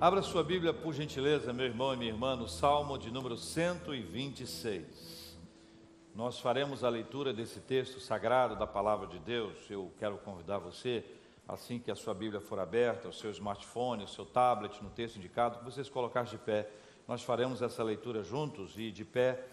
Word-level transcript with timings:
Abra 0.00 0.22
sua 0.22 0.44
Bíblia, 0.44 0.72
por 0.72 0.94
gentileza, 0.94 1.52
meu 1.52 1.66
irmão 1.66 1.92
e 1.92 1.96
minha 1.96 2.12
irmã, 2.12 2.36
no 2.36 2.48
Salmo 2.48 2.96
de 2.96 3.10
número 3.10 3.36
126. 3.36 5.36
Nós 6.14 6.38
faremos 6.38 6.84
a 6.84 6.88
leitura 6.88 7.32
desse 7.32 7.58
texto 7.58 7.98
sagrado 7.98 8.54
da 8.54 8.64
palavra 8.64 9.08
de 9.08 9.18
Deus. 9.18 9.56
Eu 9.68 9.90
quero 9.98 10.16
convidar 10.18 10.58
você, 10.58 11.04
assim 11.48 11.80
que 11.80 11.90
a 11.90 11.96
sua 11.96 12.14
Bíblia 12.14 12.40
for 12.40 12.60
aberta, 12.60 13.08
o 13.08 13.12
seu 13.12 13.32
smartphone, 13.32 14.04
o 14.04 14.08
seu 14.08 14.24
tablet, 14.24 14.80
no 14.84 14.90
texto 14.90 15.16
indicado, 15.16 15.58
que 15.58 15.64
você 15.64 15.82
se 15.82 15.90
colocar 15.90 16.22
de 16.22 16.38
pé. 16.38 16.70
Nós 17.08 17.24
faremos 17.24 17.60
essa 17.60 17.82
leitura 17.82 18.22
juntos 18.22 18.78
e 18.78 18.92
de 18.92 19.04
pé. 19.04 19.44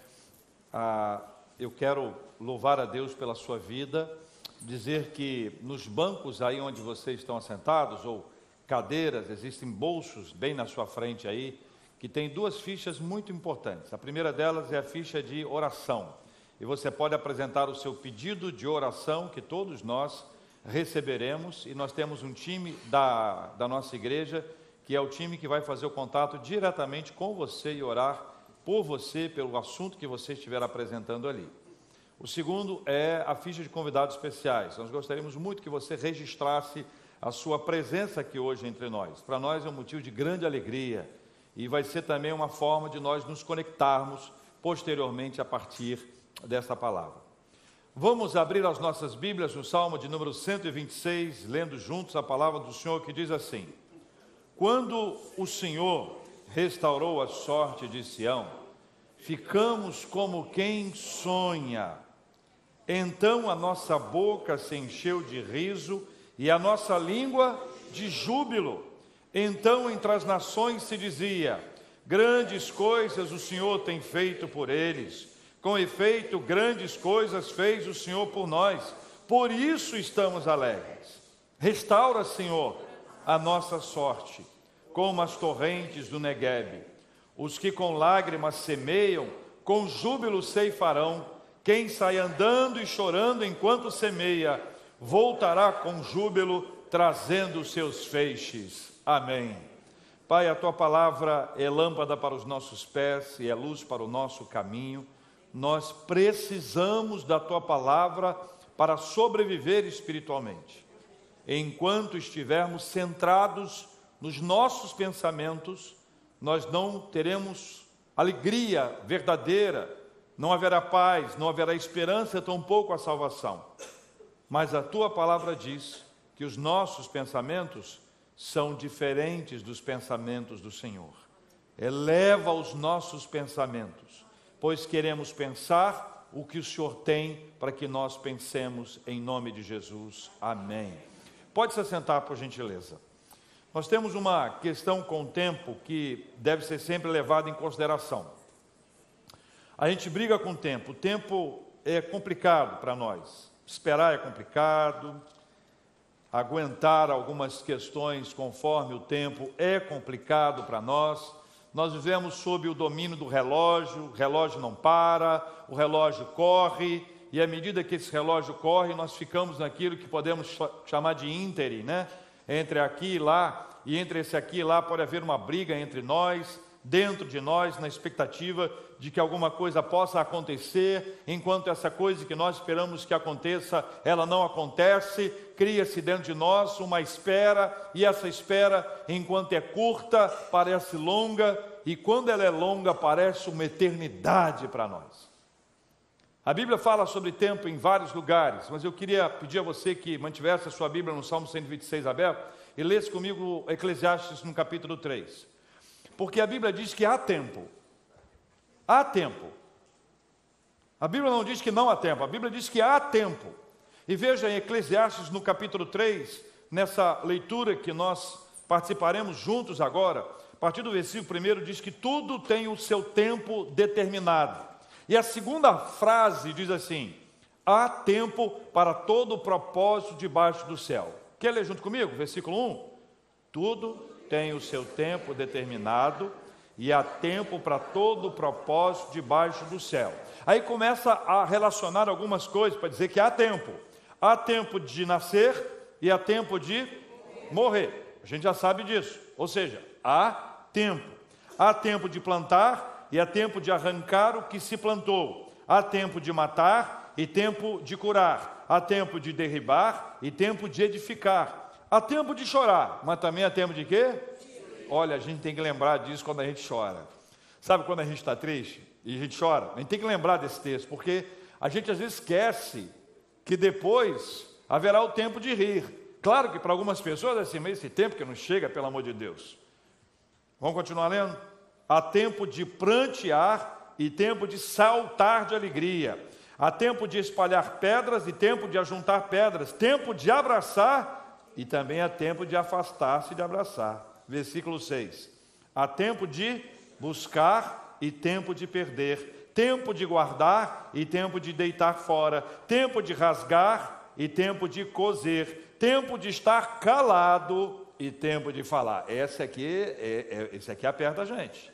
Ah, 0.71 1.23
eu 1.57 1.71
quero 1.71 2.13
louvar 2.39 2.79
a 2.79 2.85
Deus 2.85 3.15
pela 3.15 3.33
sua 3.33 3.57
vida, 3.57 4.15
dizer 4.61 5.09
que 5.09 5.57
nos 5.63 5.87
bancos 5.87 6.39
aí 6.39 6.61
onde 6.61 6.81
vocês 6.81 7.19
estão 7.19 7.35
assentados, 7.35 8.05
ou 8.05 8.34
cadeiras, 8.67 9.29
existem 9.29 9.69
bolsos 9.69 10.31
bem 10.31 10.53
na 10.53 10.65
sua 10.65 10.87
frente 10.87 11.27
aí, 11.27 11.59
que 11.99 12.09
tem 12.09 12.29
duas 12.29 12.59
fichas 12.59 12.99
muito 12.99 13.31
importantes. 13.31 13.93
A 13.93 13.97
primeira 13.97 14.33
delas 14.33 14.71
é 14.71 14.77
a 14.77 14.83
ficha 14.83 15.21
de 15.21 15.45
oração. 15.45 16.13
E 16.59 16.65
você 16.65 16.89
pode 16.89 17.13
apresentar 17.13 17.69
o 17.69 17.75
seu 17.75 17.93
pedido 17.93 18.51
de 18.51 18.67
oração, 18.67 19.27
que 19.27 19.41
todos 19.41 19.83
nós 19.83 20.25
receberemos. 20.65 21.65
E 21.65 21.73
nós 21.73 21.91
temos 21.91 22.23
um 22.23 22.33
time 22.33 22.73
da, 22.85 23.47
da 23.57 23.67
nossa 23.67 23.95
igreja, 23.95 24.45
que 24.85 24.95
é 24.95 25.01
o 25.01 25.09
time 25.09 25.37
que 25.37 25.47
vai 25.47 25.61
fazer 25.61 25.85
o 25.85 25.89
contato 25.89 26.37
diretamente 26.39 27.11
com 27.11 27.33
você 27.33 27.73
e 27.73 27.83
orar 27.83 28.23
por 28.63 28.83
você, 28.83 29.29
pelo 29.29 29.57
assunto 29.57 29.97
que 29.97 30.07
você 30.07 30.33
estiver 30.33 30.61
apresentando 30.61 31.27
ali. 31.27 31.47
O 32.19 32.27
segundo 32.27 32.81
é 32.85 33.23
a 33.27 33.35
ficha 33.35 33.61
de 33.61 33.69
convidados 33.69 34.15
especiais. 34.15 34.77
Nós 34.77 34.89
gostaríamos 34.89 35.35
muito 35.35 35.61
que 35.61 35.69
você 35.69 35.95
registrasse 35.95 36.85
a 37.25 37.31
sua 37.31 37.57
presença 37.57 38.21
aqui 38.21 38.37
hoje 38.37 38.67
entre 38.67 38.87
nós. 38.87 39.19
Para 39.19 39.39
nós 39.39 39.65
é 39.65 39.69
um 39.69 39.71
motivo 39.71 39.99
de 39.99 40.11
grande 40.11 40.45
alegria 40.45 41.09
e 41.55 41.67
vai 41.67 41.83
ser 41.83 42.03
também 42.03 42.31
uma 42.31 42.47
forma 42.47 42.87
de 42.87 42.99
nós 42.99 43.25
nos 43.25 43.41
conectarmos 43.41 44.31
posteriormente 44.61 45.41
a 45.41 45.45
partir 45.45 46.07
desta 46.43 46.75
palavra. 46.75 47.15
Vamos 47.95 48.35
abrir 48.35 48.63
as 48.63 48.77
nossas 48.77 49.15
Bíblias 49.15 49.55
no 49.55 49.63
Salmo 49.63 49.97
de 49.97 50.07
número 50.07 50.35
126, 50.35 51.47
lendo 51.49 51.79
juntos 51.79 52.15
a 52.15 52.21
palavra 52.21 52.59
do 52.59 52.71
Senhor 52.71 53.03
que 53.03 53.11
diz 53.11 53.31
assim: 53.31 53.67
Quando 54.55 55.17
o 55.35 55.47
Senhor 55.47 56.21
restaurou 56.49 57.23
a 57.23 57.27
sorte 57.27 57.87
de 57.87 58.03
Sião, 58.03 58.45
ficamos 59.17 60.05
como 60.05 60.51
quem 60.51 60.93
sonha. 60.93 61.97
Então 62.87 63.49
a 63.49 63.55
nossa 63.55 63.97
boca 63.97 64.59
se 64.59 64.75
encheu 64.75 65.23
de 65.23 65.41
riso 65.41 66.07
e 66.37 66.51
a 66.51 66.59
nossa 66.59 66.97
língua 66.97 67.59
de 67.91 68.09
júbilo. 68.09 68.85
Então 69.33 69.89
entre 69.89 70.11
as 70.11 70.25
nações 70.25 70.83
se 70.83 70.97
dizia: 70.97 71.59
Grandes 72.05 72.69
coisas 72.69 73.31
o 73.31 73.39
Senhor 73.39 73.79
tem 73.79 73.99
feito 73.99 74.47
por 74.47 74.69
eles. 74.69 75.27
Com 75.61 75.77
efeito, 75.77 76.39
grandes 76.39 76.95
coisas 76.95 77.49
fez 77.49 77.87
o 77.87 77.93
Senhor 77.93 78.27
por 78.27 78.45
nós. 78.45 78.93
Por 79.27 79.49
isso 79.49 79.97
estamos 79.97 80.47
alegres. 80.47 81.19
Restaura, 81.57 82.23
Senhor, 82.23 82.77
a 83.25 83.39
nossa 83.39 83.79
sorte, 83.79 84.45
como 84.93 85.21
as 85.21 85.35
torrentes 85.35 86.07
do 86.07 86.19
Neguebe. 86.19 86.83
Os 87.35 87.57
que 87.57 87.71
com 87.71 87.97
lágrimas 87.97 88.55
semeiam, 88.55 89.27
com 89.63 89.87
júbilo 89.87 90.43
ceifarão. 90.43 91.25
Quem 91.63 91.89
sai 91.89 92.19
andando 92.19 92.79
e 92.79 92.85
chorando 92.85 93.43
enquanto 93.43 93.89
semeia, 93.89 94.61
voltará 95.05 95.71
com 95.71 96.01
júbilo, 96.01 96.63
trazendo 96.89 97.63
seus 97.63 98.07
feixes. 98.07 98.91
Amém. 99.05 99.55
Pai, 100.27 100.49
a 100.49 100.55
tua 100.55 100.73
palavra 100.73 101.53
é 101.55 101.69
lâmpada 101.69 102.17
para 102.17 102.33
os 102.33 102.43
nossos 102.43 102.83
pés 102.83 103.39
e 103.39 103.47
é 103.47 103.53
luz 103.53 103.83
para 103.83 104.01
o 104.01 104.07
nosso 104.07 104.45
caminho. 104.45 105.05
Nós 105.53 105.91
precisamos 105.91 107.23
da 107.23 107.39
tua 107.39 107.61
palavra 107.61 108.33
para 108.75 108.97
sobreviver 108.97 109.85
espiritualmente. 109.85 110.83
Enquanto 111.47 112.17
estivermos 112.17 112.83
centrados 112.83 113.87
nos 114.19 114.41
nossos 114.41 114.91
pensamentos, 114.91 115.95
nós 116.41 116.65
não 116.71 116.99
teremos 116.99 117.85
alegria 118.17 118.99
verdadeira, 119.05 119.95
não 120.35 120.51
haverá 120.51 120.81
paz, 120.81 121.37
não 121.37 121.47
haverá 121.47 121.75
esperança, 121.75 122.41
tampouco 122.41 122.91
a 122.91 122.97
salvação. 122.97 123.63
Mas 124.49 124.73
a 124.73 124.81
tua 124.81 125.09
palavra 125.09 125.55
diz 125.55 126.03
que 126.35 126.43
os 126.43 126.57
nossos 126.57 127.07
pensamentos 127.07 127.99
são 128.35 128.75
diferentes 128.75 129.63
dos 129.63 129.79
pensamentos 129.79 130.61
do 130.61 130.71
Senhor. 130.71 131.13
Eleva 131.77 132.51
os 132.51 132.73
nossos 132.73 133.25
pensamentos, 133.25 134.25
pois 134.59 134.85
queremos 134.85 135.31
pensar 135.31 136.27
o 136.31 136.43
que 136.43 136.59
o 136.59 136.63
Senhor 136.63 136.95
tem 136.95 137.49
para 137.59 137.71
que 137.71 137.87
nós 137.87 138.17
pensemos 138.17 138.99
em 139.07 139.21
nome 139.21 139.51
de 139.51 139.63
Jesus. 139.63 140.29
Amém. 140.41 140.93
Pode 141.53 141.73
se 141.73 141.79
assentar, 141.79 142.21
por 142.23 142.35
gentileza. 142.35 142.99
Nós 143.73 143.87
temos 143.87 144.15
uma 144.15 144.49
questão 144.49 145.01
com 145.01 145.23
o 145.23 145.27
tempo 145.27 145.75
que 145.83 146.29
deve 146.37 146.65
ser 146.65 146.79
sempre 146.79 147.09
levada 147.09 147.49
em 147.49 147.53
consideração. 147.53 148.29
A 149.77 149.89
gente 149.89 150.09
briga 150.09 150.39
com 150.39 150.51
o 150.51 150.57
tempo, 150.57 150.91
o 150.91 150.95
tempo 150.95 151.61
é 151.83 152.01
complicado 152.01 152.79
para 152.79 152.95
nós. 152.95 153.51
Esperar 153.65 154.13
é 154.13 154.17
complicado, 154.17 155.19
aguentar 156.31 157.09
algumas 157.09 157.61
questões 157.61 158.31
conforme 158.31 158.93
o 158.93 158.99
tempo 158.99 159.49
é 159.57 159.79
complicado 159.79 160.63
para 160.63 160.81
nós. 160.81 161.33
Nós 161.73 161.93
vivemos 161.93 162.35
sob 162.35 162.67
o 162.67 162.73
domínio 162.73 163.17
do 163.17 163.27
relógio, 163.27 164.03
o 164.03 164.11
relógio 164.11 164.59
não 164.59 164.75
para, 164.75 165.45
o 165.67 165.75
relógio 165.75 166.25
corre, 166.27 167.05
e 167.31 167.41
à 167.41 167.47
medida 167.47 167.83
que 167.83 167.95
esse 167.95 168.11
relógio 168.11 168.53
corre, 168.53 168.93
nós 168.93 169.15
ficamos 169.15 169.59
naquilo 169.59 169.97
que 169.97 170.07
podemos 170.07 170.57
chamar 170.85 171.13
de 171.13 171.29
íntere, 171.29 171.83
né? 171.83 172.07
Entre 172.47 172.79
aqui 172.79 173.15
e 173.15 173.19
lá, 173.19 173.67
e 173.85 173.97
entre 173.97 174.19
esse 174.19 174.37
aqui 174.37 174.59
e 174.59 174.63
lá 174.63 174.81
pode 174.81 175.01
haver 175.01 175.23
uma 175.23 175.37
briga 175.37 175.75
entre 175.77 176.01
nós, 176.01 176.59
dentro 176.85 177.25
de 177.25 177.41
nós, 177.41 177.79
na 177.79 177.87
expectativa 177.87 178.71
de 178.99 179.09
que 179.09 179.19
alguma 179.19 179.49
coisa 179.49 179.81
possa 179.81 180.21
acontecer, 180.21 181.23
enquanto 181.27 181.69
essa 181.69 181.89
coisa 181.89 182.23
que 182.25 182.35
nós 182.35 182.57
esperamos 182.57 183.03
que 183.03 183.13
aconteça, 183.13 183.83
ela 184.05 184.25
não 184.25 184.43
acontece, 184.43 185.33
cria-se 185.57 185.99
dentro 185.99 186.23
de 186.23 186.35
nós 186.35 186.79
uma 186.79 187.01
espera, 187.01 187.75
e 187.93 188.05
essa 188.05 188.27
espera, 188.27 188.85
enquanto 189.09 189.53
é 189.53 189.61
curta, 189.61 190.27
parece 190.51 190.95
longa, 190.95 191.57
e 191.85 191.95
quando 191.95 192.29
ela 192.29 192.43
é 192.43 192.49
longa, 192.51 192.93
parece 192.93 193.49
uma 193.49 193.65
eternidade 193.65 194.67
para 194.67 194.87
nós. 194.87 195.27
A 196.45 196.53
Bíblia 196.53 196.77
fala 196.77 197.07
sobre 197.07 197.31
tempo 197.31 197.67
em 197.67 197.77
vários 197.77 198.13
lugares, 198.13 198.69
mas 198.69 198.83
eu 198.83 198.91
queria 198.91 199.27
pedir 199.27 199.57
a 199.57 199.63
você 199.63 199.95
que 199.95 200.19
mantivesse 200.19 200.67
a 200.67 200.71
sua 200.71 200.87
Bíblia 200.87 201.15
no 201.15 201.23
Salmo 201.23 201.47
126 201.47 202.05
aberto 202.05 202.45
e 202.77 202.83
lesse 202.83 203.09
comigo 203.09 203.65
Eclesiastes 203.67 204.43
no 204.43 204.53
capítulo 204.53 204.95
3. 204.95 205.54
Porque 206.17 206.39
a 206.39 206.47
Bíblia 206.47 206.71
diz 206.71 206.93
que 206.93 207.05
há 207.05 207.17
tempo. 207.17 207.67
Há 208.87 209.03
tempo. 209.03 209.47
A 210.99 211.07
Bíblia 211.07 211.29
não 211.29 211.43
diz 211.43 211.61
que 211.61 211.71
não 211.71 211.89
há 211.89 211.95
tempo, 211.95 212.23
a 212.23 212.27
Bíblia 212.27 212.49
diz 212.49 212.69
que 212.69 212.81
há 212.81 212.99
tempo. 212.99 213.53
E 214.07 214.15
veja 214.15 214.49
em 214.49 214.55
Eclesiastes 214.55 215.29
no 215.29 215.41
capítulo 215.41 215.85
3, 215.85 216.43
nessa 216.71 217.19
leitura 217.23 217.75
que 217.75 217.91
nós 217.91 218.39
participaremos 218.67 219.37
juntos 219.37 219.81
agora, 219.81 220.21
a 220.53 220.57
partir 220.57 220.81
do 220.81 220.91
versículo 220.91 221.39
1 221.39 221.63
diz 221.63 221.81
que 221.81 221.91
tudo 221.91 222.39
tem 222.39 222.67
o 222.67 222.77
seu 222.77 223.03
tempo 223.03 223.65
determinado. 223.65 224.65
E 225.07 225.17
a 225.17 225.21
segunda 225.21 225.77
frase 225.77 226.53
diz 226.53 226.69
assim: 226.69 227.13
há 227.65 227.89
tempo 227.89 228.49
para 228.73 228.93
todo 228.93 229.35
o 229.35 229.39
propósito 229.39 230.15
debaixo 230.15 230.65
do 230.65 230.77
céu. 230.77 231.13
Quer 231.37 231.51
ler 231.51 231.65
junto 231.65 231.81
comigo? 231.81 232.15
Versículo 232.15 232.57
1: 232.71 232.89
Tudo 233.51 234.09
tem 234.29 234.53
o 234.53 234.61
seu 234.61 234.83
tempo 234.83 235.33
determinado 235.33 236.31
e 236.77 236.91
há 236.91 237.01
tempo 237.03 237.59
para 237.59 237.79
todo 237.79 238.27
o 238.27 238.31
propósito 238.31 239.13
debaixo 239.13 239.63
do 239.65 239.79
céu. 239.79 240.13
Aí 240.45 240.61
começa 240.61 241.11
a 241.13 241.45
relacionar 241.45 242.09
algumas 242.09 242.47
coisas 242.47 242.77
para 242.77 242.89
dizer 242.89 243.07
que 243.07 243.19
há 243.19 243.31
tempo. 243.31 243.71
Há 244.21 244.35
tempo 244.35 244.79
de 244.79 245.05
nascer 245.05 245.55
e 246.01 246.11
há 246.11 246.17
tempo 246.17 246.59
de 246.59 246.87
morrer. 247.51 248.19
A 248.23 248.27
gente 248.27 248.43
já 248.43 248.53
sabe 248.53 248.83
disso. 248.83 249.19
Ou 249.37 249.47
seja, 249.47 249.81
há 250.03 250.31
tempo. 250.73 251.07
Há 251.57 251.73
tempo 251.73 252.09
de 252.09 252.19
plantar 252.19 253.07
e 253.11 253.19
há 253.19 253.25
tempo 253.25 253.61
de 253.61 253.71
arrancar 253.71 254.35
o 254.35 254.43
que 254.43 254.59
se 254.59 254.75
plantou. 254.75 255.53
Há 255.67 255.81
tempo 255.81 256.19
de 256.19 256.33
matar 256.33 257.13
e 257.15 257.25
tempo 257.25 257.79
de 257.83 257.95
curar. 257.95 258.65
Há 258.67 258.81
tempo 258.81 259.19
de 259.19 259.31
derribar 259.31 260.17
e 260.21 260.29
tempo 260.31 260.67
de 260.67 260.83
edificar. 260.83 261.64
Há 261.89 262.01
tempo 262.01 262.33
de 262.33 262.45
chorar, 262.45 263.01
mas 263.03 263.19
também 263.19 263.43
há 263.43 263.49
tempo 263.49 263.73
de 263.73 263.85
quê? 263.85 264.13
Olha, 264.89 265.15
a 265.15 265.19
gente 265.19 265.41
tem 265.41 265.53
que 265.53 265.61
lembrar 265.61 265.97
disso 265.99 266.23
quando 266.23 266.41
a 266.41 266.45
gente 266.45 266.67
chora. 266.67 267.07
Sabe 267.61 267.83
quando 267.83 268.01
a 268.01 268.05
gente 268.05 268.17
está 268.17 268.35
triste 268.35 268.81
e 269.03 269.15
a 269.15 269.19
gente 269.19 269.37
chora? 269.37 269.71
A 269.75 269.79
gente 269.79 269.87
tem 269.87 269.99
que 269.99 270.05
lembrar 270.05 270.37
desse 270.37 270.59
texto, 270.59 270.87
porque 270.87 271.25
a 271.59 271.69
gente 271.69 271.89
às 271.89 271.97
vezes 271.97 272.15
esquece 272.15 272.91
que 273.43 273.55
depois 273.55 274.47
haverá 274.67 275.01
o 275.01 275.09
tempo 275.09 275.39
de 275.39 275.53
rir. 275.53 275.83
Claro 276.21 276.51
que 276.51 276.59
para 276.59 276.71
algumas 276.71 277.01
pessoas 277.01 277.37
é 277.37 277.41
assim, 277.41 277.59
mas 277.59 277.77
esse 277.77 277.89
tempo 277.89 278.15
que 278.15 278.25
não 278.25 278.35
chega, 278.35 278.67
pelo 278.67 278.87
amor 278.87 279.03
de 279.03 279.13
Deus. 279.13 279.57
Vamos 280.59 280.75
continuar 280.75 281.07
lendo? 281.07 281.37
Há 281.87 282.01
tempo 282.01 282.47
de 282.47 282.65
prantear 282.65 283.93
e 283.97 284.09
tempo 284.09 284.47
de 284.47 284.57
saltar 284.57 285.45
de 285.45 285.53
alegria. 285.53 286.19
Há 286.57 286.71
tempo 286.71 287.07
de 287.07 287.19
espalhar 287.19 287.77
pedras 287.79 288.27
e 288.27 288.33
tempo 288.33 288.67
de 288.67 288.77
ajuntar 288.77 289.27
pedras. 289.27 289.71
Tempo 289.71 290.13
de 290.13 290.31
abraçar 290.31 291.24
e 291.55 291.65
também 291.65 292.01
há 292.01 292.09
tempo 292.09 292.45
de 292.45 292.55
afastar-se 292.55 293.35
de 293.35 293.41
abraçar. 293.41 294.23
Versículo 294.27 294.79
6. 294.79 295.29
Há 295.73 295.87
tempo 295.87 296.25
de 296.25 296.63
buscar 296.99 297.97
e 298.01 298.11
tempo 298.11 298.53
de 298.53 298.67
perder. 298.67 299.51
Tempo 299.53 299.93
de 299.93 300.05
guardar 300.05 300.89
e 300.93 301.05
tempo 301.05 301.39
de 301.39 301.53
deitar 301.53 301.93
fora. 301.95 302.41
Tempo 302.67 303.01
de 303.01 303.13
rasgar 303.13 304.11
e 304.17 304.27
tempo 304.27 304.67
de 304.67 304.83
coser. 304.83 305.75
Tempo 305.79 306.17
de 306.17 306.29
estar 306.29 306.79
calado 306.79 307.85
e 307.97 308.11
tempo 308.11 308.51
de 308.51 308.63
falar. 308.63 309.05
Esse 309.09 309.41
aqui, 309.41 309.65
é, 309.65 310.49
é, 310.51 310.55
esse 310.55 310.71
aqui 310.71 310.85
aperta 310.85 311.21
a 311.21 311.25
gente. 311.25 311.71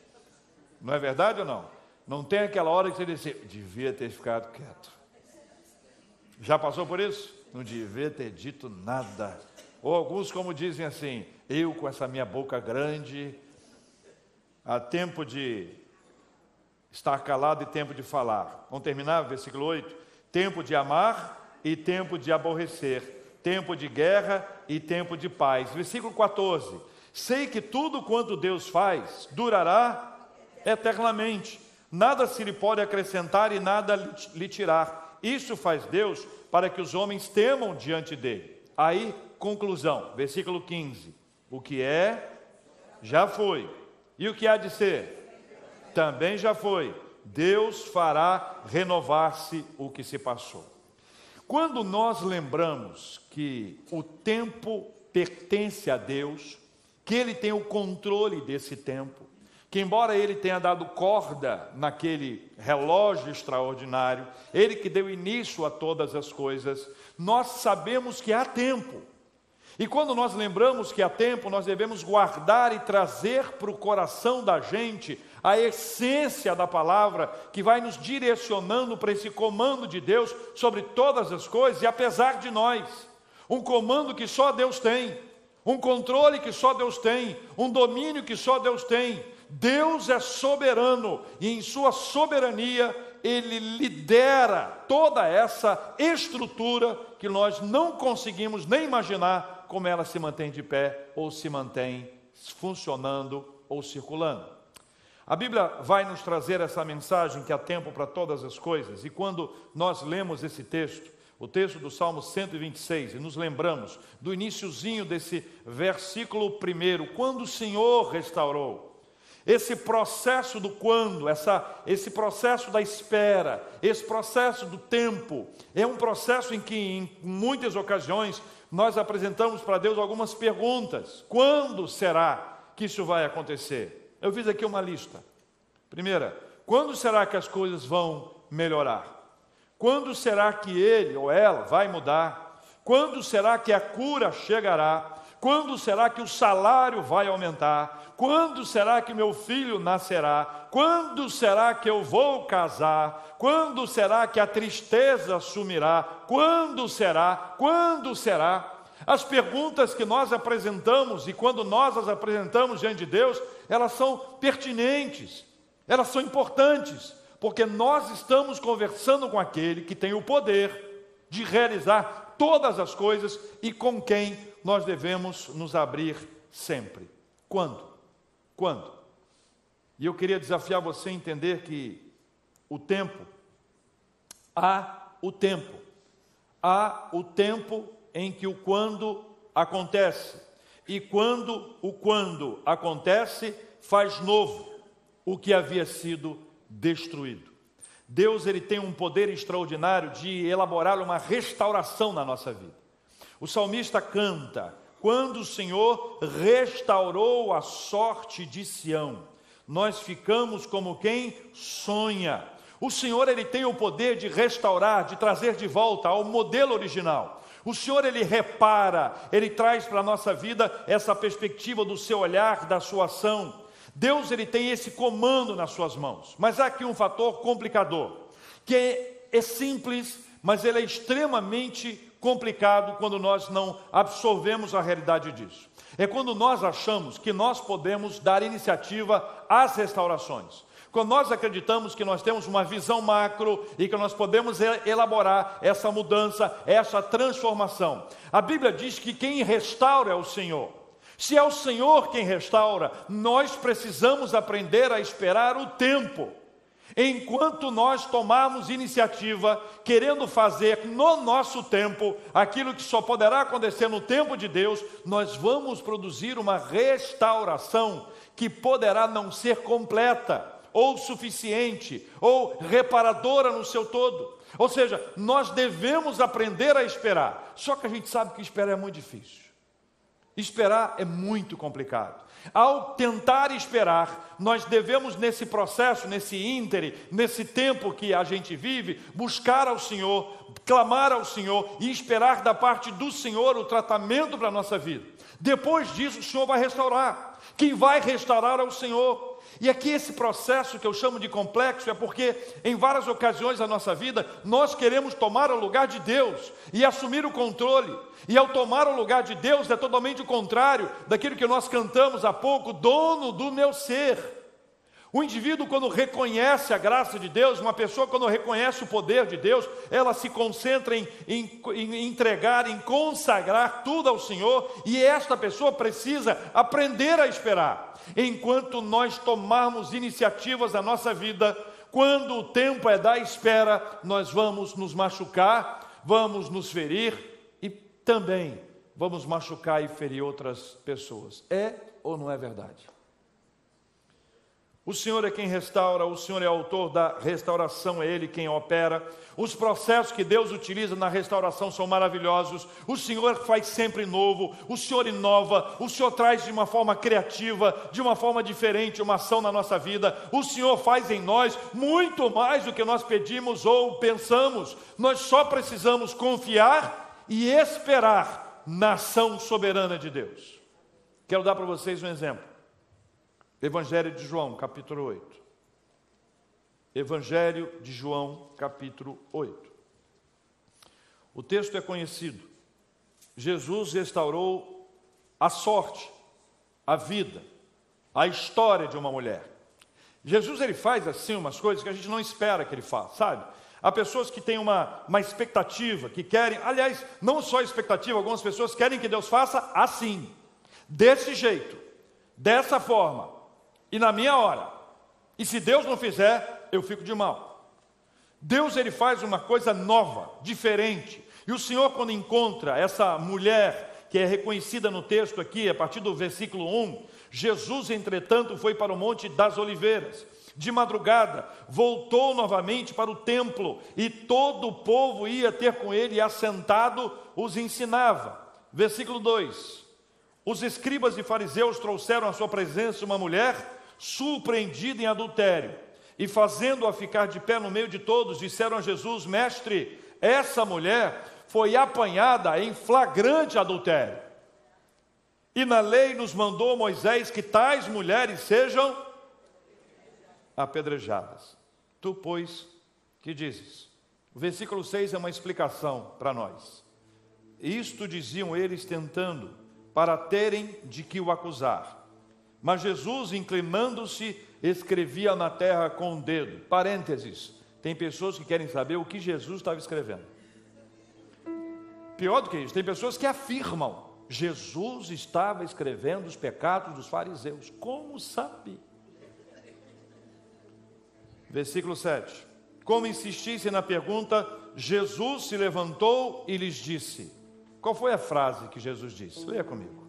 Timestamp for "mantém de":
100.19-100.61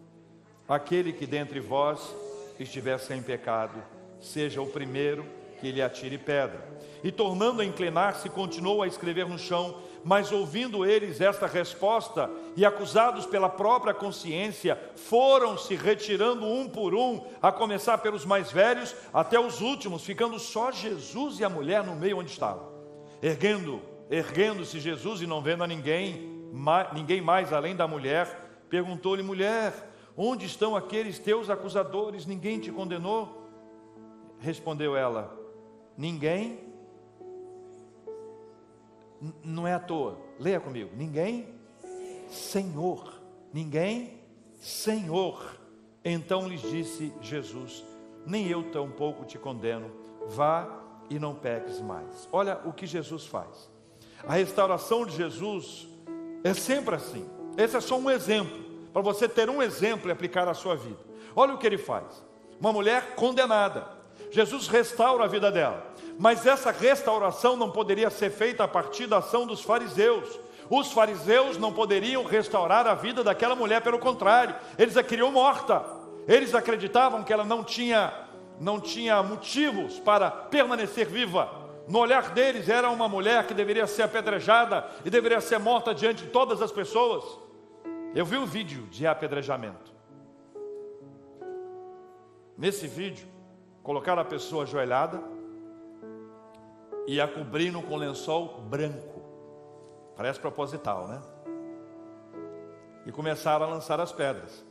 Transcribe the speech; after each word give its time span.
Aquele 0.67 1.11
que 1.11 1.25
dentre 1.25 1.59
vós 1.59 2.15
estiver 2.59 2.97
sem 2.99 3.21
pecado, 3.21 3.81
seja 4.19 4.61
o 4.61 4.67
primeiro 4.67 5.25
que 5.59 5.71
lhe 5.71 5.81
atire 5.81 6.17
pedra. 6.17 6.61
E 7.03 7.11
tornando 7.11 7.61
a 7.61 7.65
inclinar-se, 7.65 8.29
continuou 8.29 8.81
a 8.81 8.87
escrever 8.87 9.27
no 9.27 9.39
chão, 9.39 9.77
mas 10.03 10.31
ouvindo 10.31 10.85
eles 10.85 11.21
esta 11.21 11.47
resposta 11.47 12.29
e 12.55 12.65
acusados 12.65 13.25
pela 13.25 13.49
própria 13.49 13.93
consciência, 13.93 14.77
foram 14.95 15.57
se 15.57 15.75
retirando 15.75 16.45
um 16.45 16.67
por 16.67 16.93
um, 16.93 17.25
a 17.41 17.51
começar 17.51 17.97
pelos 17.99 18.25
mais 18.25 18.51
velhos 18.51 18.93
até 19.13 19.39
os 19.39 19.61
últimos, 19.61 20.03
ficando 20.03 20.37
só 20.39 20.71
Jesus 20.71 21.39
e 21.39 21.45
a 21.45 21.49
mulher 21.49 21.83
no 21.83 21.95
meio 21.95 22.19
onde 22.19 22.31
estavam. 22.31 22.71
Erguendo, 23.21 23.81
erguendo-se 24.09 24.79
Jesus 24.79 25.21
e 25.21 25.27
não 25.27 25.41
vendo 25.41 25.63
a 25.63 25.67
ninguém, 25.67 26.49
ninguém 26.93 27.21
mais 27.21 27.53
além 27.53 27.75
da 27.75 27.87
mulher, 27.87 28.49
perguntou-lhe: 28.69 29.23
mulher, 29.23 29.73
Onde 30.15 30.45
estão 30.45 30.75
aqueles 30.75 31.17
teus 31.17 31.49
acusadores? 31.49 32.25
Ninguém 32.25 32.59
te 32.59 32.71
condenou? 32.71 33.49
Respondeu 34.39 34.95
ela: 34.95 35.35
Ninguém. 35.97 36.59
N 39.21 39.33
não 39.43 39.67
é 39.67 39.73
à 39.73 39.79
toa. 39.79 40.17
Leia 40.39 40.59
comigo. 40.59 40.91
Ninguém? 40.95 41.47
Senhor. 42.29 43.21
Ninguém? 43.51 44.19
Senhor. 44.59 45.59
Então 46.05 46.47
lhes 46.47 46.61
disse 46.61 47.11
Jesus: 47.21 47.83
Nem 48.25 48.47
eu 48.47 48.71
tampouco 48.71 49.25
te 49.25 49.39
condeno. 49.39 49.89
Vá 50.27 50.79
e 51.09 51.17
não 51.17 51.33
peques 51.33 51.81
mais. 51.81 52.29
Olha 52.31 52.61
o 52.65 52.71
que 52.71 52.85
Jesus 52.85 53.25
faz. 53.25 53.71
A 54.27 54.33
restauração 54.33 55.05
de 55.05 55.15
Jesus 55.15 55.87
é 56.43 56.53
sempre 56.53 56.95
assim. 56.95 57.25
Esse 57.57 57.75
é 57.75 57.81
só 57.81 57.97
um 57.97 58.09
exemplo 58.09 58.72
para 58.93 59.01
você 59.01 59.27
ter 59.27 59.49
um 59.49 59.61
exemplo 59.61 60.07
e 60.07 60.11
aplicar 60.11 60.47
à 60.47 60.53
sua 60.53 60.75
vida. 60.75 60.99
Olha 61.35 61.55
o 61.55 61.57
que 61.57 61.65
ele 61.65 61.77
faz: 61.77 62.23
uma 62.59 62.71
mulher 62.71 63.15
condenada. 63.15 63.87
Jesus 64.31 64.67
restaura 64.67 65.25
a 65.25 65.27
vida 65.27 65.51
dela. 65.51 65.85
Mas 66.17 66.45
essa 66.45 66.71
restauração 66.71 67.55
não 67.55 67.71
poderia 67.71 68.09
ser 68.09 68.29
feita 68.29 68.63
a 68.63 68.67
partir 68.67 69.07
da 69.07 69.17
ação 69.17 69.47
dos 69.47 69.61
fariseus. 69.61 70.39
Os 70.69 70.91
fariseus 70.91 71.57
não 71.57 71.73
poderiam 71.73 72.23
restaurar 72.23 72.87
a 72.87 72.93
vida 72.93 73.23
daquela 73.23 73.55
mulher, 73.55 73.81
pelo 73.81 73.99
contrário, 73.99 74.55
eles 74.77 74.95
a 74.95 75.03
queriam 75.03 75.31
morta. 75.31 75.83
Eles 76.27 76.55
acreditavam 76.55 77.23
que 77.23 77.33
ela 77.33 77.43
não 77.43 77.63
tinha 77.63 78.13
não 78.59 78.79
tinha 78.79 79.21
motivos 79.23 79.99
para 79.99 80.29
permanecer 80.29 81.07
viva. 81.07 81.49
No 81.87 81.99
olhar 81.99 82.29
deles 82.29 82.69
era 82.69 82.89
uma 82.89 83.09
mulher 83.09 83.45
que 83.45 83.53
deveria 83.53 83.85
ser 83.87 84.03
apedrejada 84.03 84.87
e 85.03 85.09
deveria 85.09 85.41
ser 85.41 85.57
morta 85.59 85.93
diante 85.93 86.23
de 86.23 86.29
todas 86.29 86.61
as 86.61 86.71
pessoas. 86.71 87.23
Eu 88.15 88.25
vi 88.25 88.37
um 88.37 88.45
vídeo 88.45 88.83
de 88.91 89.07
apedrejamento. 89.07 89.91
Nesse 92.55 92.85
vídeo, 92.85 93.27
colocaram 93.81 94.21
a 94.21 94.25
pessoa 94.25 94.65
ajoelhada 94.65 95.19
e 97.07 97.19
a 97.19 97.27
cobrindo 97.27 97.81
com 97.81 97.95
lençol 97.95 98.61
branco. 98.61 99.19
Parece 100.15 100.39
proposital, 100.39 101.07
né? 101.07 101.21
E 103.07 103.11
começaram 103.11 103.65
a 103.65 103.69
lançar 103.69 103.99
as 103.99 104.11
pedras. 104.11 104.63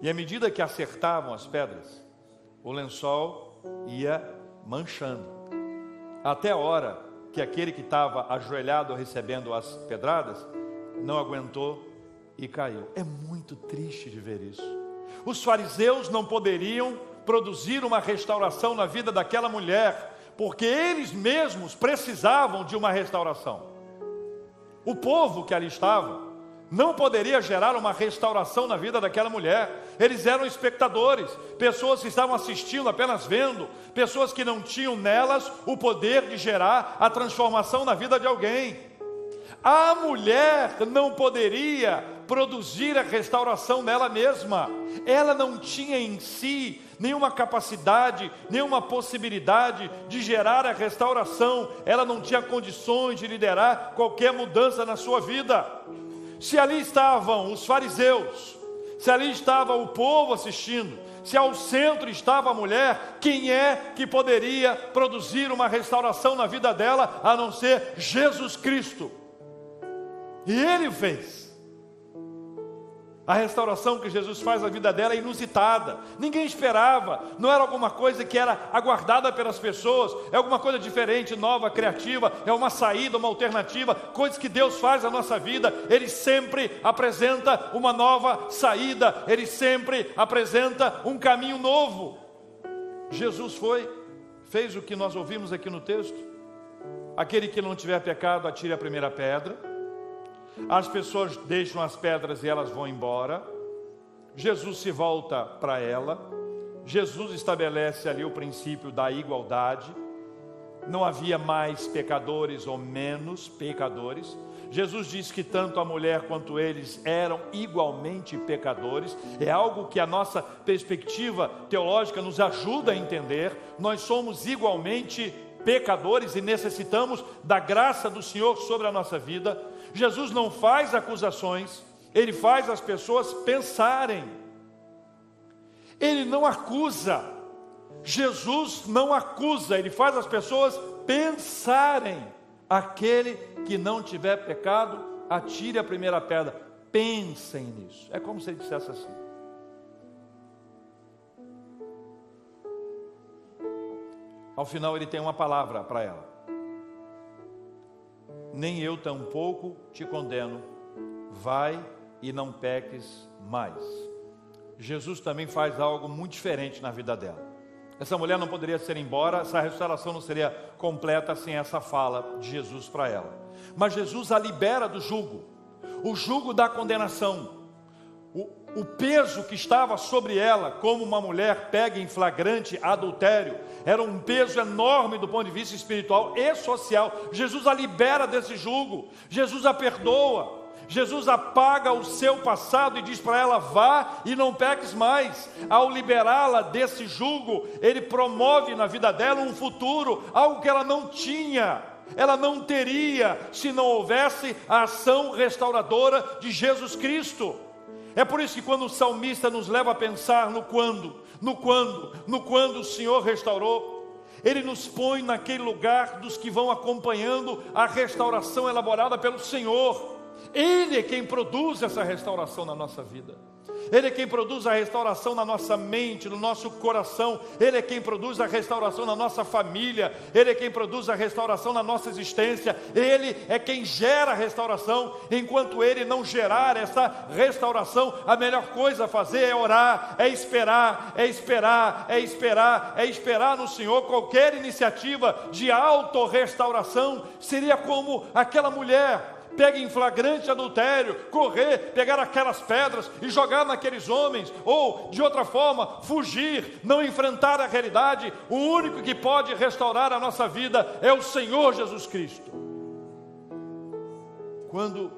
E 0.00 0.08
à 0.08 0.14
medida 0.14 0.50
que 0.50 0.62
acertavam 0.62 1.34
as 1.34 1.46
pedras, 1.46 2.02
o 2.64 2.72
lençol 2.72 3.60
ia 3.86 4.22
manchando. 4.64 5.28
Até 6.24 6.52
a 6.52 6.56
hora 6.56 6.98
que 7.34 7.42
aquele 7.42 7.70
que 7.70 7.82
estava 7.82 8.32
ajoelhado 8.32 8.94
recebendo 8.94 9.52
as 9.52 9.76
pedradas 9.86 10.46
não 11.02 11.18
aguentou 11.18 11.87
e 12.38 12.46
caiu. 12.46 12.88
É 12.94 13.02
muito 13.02 13.56
triste 13.56 14.08
de 14.08 14.20
ver 14.20 14.40
isso. 14.40 14.62
Os 15.24 15.42
fariseus 15.42 16.08
não 16.08 16.24
poderiam 16.24 16.96
produzir 17.26 17.84
uma 17.84 17.98
restauração 17.98 18.74
na 18.74 18.86
vida 18.86 19.10
daquela 19.10 19.48
mulher, 19.48 20.16
porque 20.36 20.64
eles 20.64 21.12
mesmos 21.12 21.74
precisavam 21.74 22.64
de 22.64 22.76
uma 22.76 22.92
restauração. 22.92 23.66
O 24.84 24.94
povo 24.94 25.44
que 25.44 25.52
ali 25.52 25.66
estava 25.66 26.28
não 26.70 26.94
poderia 26.94 27.40
gerar 27.40 27.76
uma 27.76 27.92
restauração 27.92 28.66
na 28.66 28.76
vida 28.76 29.00
daquela 29.00 29.30
mulher. 29.30 29.84
Eles 29.98 30.26
eram 30.26 30.46
espectadores, 30.46 31.30
pessoas 31.58 32.00
que 32.00 32.08
estavam 32.08 32.34
assistindo, 32.34 32.88
apenas 32.88 33.26
vendo, 33.26 33.66
pessoas 33.94 34.32
que 34.32 34.44
não 34.44 34.60
tinham 34.60 34.96
nelas 34.96 35.50
o 35.66 35.76
poder 35.76 36.28
de 36.28 36.36
gerar 36.36 36.96
a 37.00 37.10
transformação 37.10 37.84
na 37.84 37.94
vida 37.94 38.20
de 38.20 38.26
alguém. 38.26 38.78
A 39.64 39.94
mulher 39.96 40.86
não 40.86 41.12
poderia 41.12 42.17
produzir 42.28 42.96
a 42.98 43.02
restauração 43.02 43.82
nela 43.82 44.08
mesma. 44.08 44.70
Ela 45.06 45.34
não 45.34 45.58
tinha 45.58 45.98
em 45.98 46.20
si 46.20 46.80
nenhuma 47.00 47.30
capacidade, 47.30 48.30
nenhuma 48.50 48.82
possibilidade 48.82 49.90
de 50.08 50.20
gerar 50.20 50.66
a 50.66 50.72
restauração. 50.72 51.70
Ela 51.86 52.04
não 52.04 52.20
tinha 52.20 52.42
condições 52.42 53.18
de 53.18 53.26
liderar 53.26 53.94
qualquer 53.96 54.32
mudança 54.32 54.84
na 54.84 54.94
sua 54.94 55.20
vida. 55.20 55.66
Se 56.38 56.58
ali 56.58 56.80
estavam 56.80 57.50
os 57.50 57.64
fariseus, 57.64 58.56
se 58.98 59.10
ali 59.10 59.30
estava 59.30 59.74
o 59.74 59.88
povo 59.88 60.34
assistindo, 60.34 60.98
se 61.24 61.36
ao 61.36 61.54
centro 61.54 62.08
estava 62.08 62.50
a 62.50 62.54
mulher, 62.54 63.18
quem 63.20 63.50
é 63.50 63.92
que 63.96 64.06
poderia 64.06 64.74
produzir 64.74 65.50
uma 65.50 65.66
restauração 65.66 66.36
na 66.36 66.46
vida 66.46 66.72
dela 66.74 67.20
a 67.24 67.36
não 67.36 67.50
ser 67.50 67.94
Jesus 67.96 68.56
Cristo? 68.56 69.10
E 70.46 70.52
ele 70.52 70.90
fez. 70.90 71.47
A 73.28 73.34
restauração 73.34 73.98
que 73.98 74.08
Jesus 74.08 74.40
faz 74.40 74.62
na 74.62 74.70
vida 74.70 74.90
dela 74.90 75.12
é 75.12 75.18
inusitada. 75.18 75.98
Ninguém 76.18 76.46
esperava. 76.46 77.22
Não 77.38 77.52
era 77.52 77.60
alguma 77.60 77.90
coisa 77.90 78.24
que 78.24 78.38
era 78.38 78.70
aguardada 78.72 79.30
pelas 79.30 79.58
pessoas. 79.58 80.16
É 80.32 80.38
alguma 80.38 80.58
coisa 80.58 80.78
diferente, 80.78 81.36
nova, 81.36 81.70
criativa. 81.70 82.32
É 82.46 82.52
uma 82.54 82.70
saída, 82.70 83.18
uma 83.18 83.28
alternativa. 83.28 83.94
Coisas 83.94 84.38
que 84.38 84.48
Deus 84.48 84.80
faz 84.80 85.02
na 85.02 85.10
nossa 85.10 85.38
vida. 85.38 85.74
Ele 85.90 86.08
sempre 86.08 86.80
apresenta 86.82 87.70
uma 87.74 87.92
nova 87.92 88.50
saída. 88.50 89.22
Ele 89.28 89.46
sempre 89.46 90.10
apresenta 90.16 91.02
um 91.04 91.18
caminho 91.18 91.58
novo. 91.58 92.16
Jesus 93.10 93.54
foi, 93.56 93.86
fez 94.44 94.74
o 94.74 94.80
que 94.80 94.96
nós 94.96 95.14
ouvimos 95.14 95.52
aqui 95.52 95.68
no 95.68 95.82
texto. 95.82 96.16
Aquele 97.14 97.48
que 97.48 97.60
não 97.60 97.76
tiver 97.76 98.00
pecado, 98.00 98.48
atire 98.48 98.72
a 98.72 98.78
primeira 98.78 99.10
pedra. 99.10 99.67
As 100.68 100.88
pessoas 100.88 101.36
deixam 101.36 101.82
as 101.82 101.96
pedras 101.96 102.42
e 102.42 102.48
elas 102.48 102.70
vão 102.70 102.86
embora. 102.86 103.42
Jesus 104.36 104.78
se 104.78 104.90
volta 104.90 105.44
para 105.44 105.78
ela. 105.78 106.18
Jesus 106.86 107.32
estabelece 107.32 108.08
ali 108.08 108.24
o 108.24 108.30
princípio 108.30 108.90
da 108.90 109.10
igualdade. 109.10 109.94
Não 110.86 111.04
havia 111.04 111.36
mais 111.36 111.86
pecadores 111.86 112.66
ou 112.66 112.78
menos 112.78 113.48
pecadores. 113.48 114.36
Jesus 114.70 115.06
diz 115.08 115.32
que 115.32 115.42
tanto 115.42 115.80
a 115.80 115.84
mulher 115.84 116.22
quanto 116.22 116.58
eles 116.58 117.00
eram 117.04 117.40
igualmente 117.52 118.36
pecadores. 118.36 119.16
É 119.40 119.50
algo 119.50 119.88
que 119.88 119.98
a 119.98 120.06
nossa 120.06 120.42
perspectiva 120.42 121.50
teológica 121.68 122.22
nos 122.22 122.38
ajuda 122.38 122.92
a 122.92 122.96
entender. 122.96 123.56
Nós 123.78 124.00
somos 124.02 124.46
igualmente 124.46 125.34
pecadores 125.64 126.36
e 126.36 126.40
necessitamos 126.40 127.24
da 127.42 127.58
graça 127.58 128.08
do 128.08 128.22
Senhor 128.22 128.56
sobre 128.56 128.86
a 128.86 128.92
nossa 128.92 129.18
vida. 129.18 129.60
Jesus 129.94 130.30
não 130.30 130.50
faz 130.50 130.94
acusações, 130.94 131.82
ele 132.14 132.32
faz 132.32 132.68
as 132.68 132.80
pessoas 132.80 133.32
pensarem. 133.44 134.24
Ele 136.00 136.24
não 136.24 136.44
acusa. 136.44 137.36
Jesus 138.04 138.86
não 138.86 139.12
acusa, 139.12 139.78
ele 139.78 139.90
faz 139.90 140.16
as 140.16 140.26
pessoas 140.26 140.78
pensarem. 141.06 142.22
Aquele 142.68 143.34
que 143.66 143.78
não 143.78 144.02
tiver 144.02 144.36
pecado, 144.44 145.02
atire 145.28 145.78
a 145.78 145.84
primeira 145.84 146.20
pedra. 146.20 146.52
Pensem 146.92 147.64
nisso. 147.64 148.08
É 148.10 148.20
como 148.20 148.40
se 148.40 148.50
ele 148.50 148.58
dissesse 148.58 148.90
assim. 148.90 149.14
Ao 154.54 154.64
final, 154.64 154.96
ele 154.96 155.06
tem 155.06 155.20
uma 155.20 155.32
palavra 155.32 155.82
para 155.84 156.02
ela 156.02 156.37
nem 158.52 158.80
eu 158.80 158.96
tampouco 158.96 159.76
te 159.92 160.04
condeno. 160.04 160.62
Vai 161.30 161.82
e 162.22 162.32
não 162.32 162.52
peques 162.52 163.28
mais. 163.48 163.82
Jesus 164.78 165.20
também 165.20 165.46
faz 165.46 165.80
algo 165.80 166.08
muito 166.08 166.32
diferente 166.32 166.80
na 166.80 166.90
vida 166.90 167.16
dela. 167.16 167.48
Essa 168.00 168.16
mulher 168.16 168.38
não 168.38 168.46
poderia 168.46 168.78
ser 168.78 168.96
embora, 168.96 169.38
essa 169.38 169.60
restauração 169.60 170.12
não 170.12 170.20
seria 170.20 170.50
completa 170.78 171.34
sem 171.34 171.56
essa 171.56 171.80
fala 171.80 172.38
de 172.38 172.48
Jesus 172.48 172.88
para 172.88 173.08
ela. 173.08 173.36
Mas 173.76 173.92
Jesus 173.92 174.30
a 174.30 174.38
libera 174.38 174.88
do 174.88 175.00
jugo, 175.00 175.42
o 176.04 176.14
jugo 176.14 176.54
da 176.54 176.68
condenação, 176.68 177.57
o, 178.38 178.80
o 178.80 178.84
peso 178.84 179.42
que 179.42 179.56
estava 179.56 179.96
sobre 179.96 180.38
ela, 180.38 180.70
como 180.70 181.02
uma 181.02 181.20
mulher 181.20 181.70
pega 181.70 181.98
em 181.98 182.06
flagrante 182.06 182.78
adultério, 182.80 183.58
era 183.84 184.00
um 184.00 184.20
peso 184.20 184.60
enorme 184.60 185.18
do 185.18 185.26
ponto 185.26 185.46
de 185.46 185.50
vista 185.50 185.74
espiritual 185.74 186.34
e 186.36 186.54
social. 186.54 187.12
Jesus 187.32 187.66
a 187.66 187.74
libera 187.74 188.26
desse 188.26 188.56
jugo, 188.56 189.08
Jesus 189.28 189.66
a 189.66 189.74
perdoa, 189.74 190.56
Jesus 190.86 191.26
apaga 191.26 191.92
o 191.92 192.04
seu 192.04 192.38
passado 192.38 192.98
e 192.98 193.02
diz 193.02 193.18
para 193.18 193.38
ela: 193.38 193.58
vá 193.58 194.20
e 194.24 194.36
não 194.36 194.54
peques 194.54 194.94
mais. 194.94 195.50
Ao 195.68 195.90
liberá-la 195.90 196.62
desse 196.62 197.06
jugo, 197.06 197.66
ele 197.82 198.00
promove 198.00 198.74
na 198.74 198.86
vida 198.86 199.12
dela 199.12 199.40
um 199.40 199.52
futuro, 199.52 200.24
algo 200.32 200.60
que 200.62 200.68
ela 200.68 200.84
não 200.84 201.08
tinha 201.08 201.82
ela 202.16 202.36
não 202.36 202.60
teria 202.60 203.38
se 203.52 203.70
não 203.70 203.84
houvesse 203.84 204.56
a 204.68 204.84
ação 204.84 205.32
restauradora 205.32 206.38
de 206.40 206.50
Jesus 206.50 206.96
Cristo. 206.96 207.67
É 208.16 208.24
por 208.24 208.40
isso 208.40 208.54
que 208.54 208.62
quando 208.62 208.84
o 208.84 208.88
salmista 208.88 209.48
nos 209.50 209.68
leva 209.68 209.92
a 209.92 209.94
pensar 209.94 210.50
no 210.50 210.62
quando, 210.62 211.16
no 211.40 211.56
quando, 211.56 212.12
no 212.26 212.40
quando 212.40 212.80
o 212.80 212.84
Senhor 212.84 213.22
restaurou, 213.22 213.98
ele 214.44 214.62
nos 214.62 214.86
põe 214.86 215.22
naquele 215.22 215.62
lugar 215.62 216.20
dos 216.20 216.36
que 216.36 216.50
vão 216.50 216.70
acompanhando 216.70 217.62
a 217.74 217.86
restauração 217.86 218.68
elaborada 218.68 219.18
pelo 219.18 219.38
Senhor. 219.38 220.17
Ele 220.54 220.98
é 220.98 221.02
quem 221.02 221.24
produz 221.24 221.82
essa 221.82 222.02
restauração 222.02 222.64
na 222.64 222.74
nossa 222.74 223.02
vida. 223.02 223.36
Ele 223.90 224.08
é 224.08 224.10
quem 224.10 224.26
produz 224.26 224.66
a 224.66 224.72
restauração 224.72 225.34
na 225.34 225.44
nossa 225.44 225.76
mente, 225.76 226.28
no 226.28 226.38
nosso 226.38 226.70
coração. 226.70 227.40
Ele 227.58 227.78
é 227.78 227.82
quem 227.82 228.00
produz 228.00 228.40
a 228.40 228.46
restauração 228.46 229.06
na 229.06 229.16
nossa 229.16 229.44
família. 229.44 230.14
Ele 230.34 230.50
é 230.50 230.54
quem 230.54 230.70
produz 230.70 231.08
a 231.08 231.14
restauração 231.14 231.72
na 231.72 231.82
nossa 231.82 232.10
existência. 232.10 232.76
Ele 232.94 233.36
é 233.48 233.58
quem 233.58 233.84
gera 233.84 234.32
a 234.32 234.34
restauração. 234.34 235.16
Enquanto 235.30 235.82
ele 235.82 236.04
não 236.04 236.24
gerar 236.24 236.76
essa 236.76 237.28
restauração, 237.30 238.14
a 238.26 238.36
melhor 238.36 238.68
coisa 238.68 239.04
a 239.04 239.08
fazer 239.08 239.44
é 239.44 239.54
orar, 239.54 240.16
é 240.18 240.28
esperar, 240.28 241.14
é 241.16 241.26
esperar, 241.26 242.06
é 242.08 242.20
esperar, 242.20 242.94
é 242.96 243.06
esperar 243.06 243.56
no 243.56 243.68
Senhor. 243.68 244.02
Qualquer 244.02 244.54
iniciativa 244.54 245.48
de 245.50 245.70
autorrestauração 245.70 247.24
seria 247.40 247.76
como 247.76 248.26
aquela 248.34 248.70
mulher 248.70 249.37
pega 249.58 249.76
em 249.76 249.90
flagrante 249.90 250.48
adultério, 250.48 251.16
correr, 251.32 251.92
pegar 251.92 252.20
aquelas 252.20 252.60
pedras 252.60 253.10
e 253.20 253.28
jogar 253.28 253.66
naqueles 253.66 254.08
homens, 254.08 254.54
ou 254.64 255.10
de 255.10 255.20
outra 255.20 255.44
forma, 255.44 256.00
fugir, 256.02 256.80
não 256.84 257.02
enfrentar 257.02 257.60
a 257.60 257.66
realidade. 257.66 258.32
O 258.48 258.56
único 258.56 259.02
que 259.02 259.16
pode 259.16 259.52
restaurar 259.56 260.12
a 260.12 260.20
nossa 260.20 260.46
vida 260.46 260.98
é 261.02 261.12
o 261.12 261.20
Senhor 261.20 261.74
Jesus 261.74 262.06
Cristo. 262.06 262.52
Quando 264.70 265.10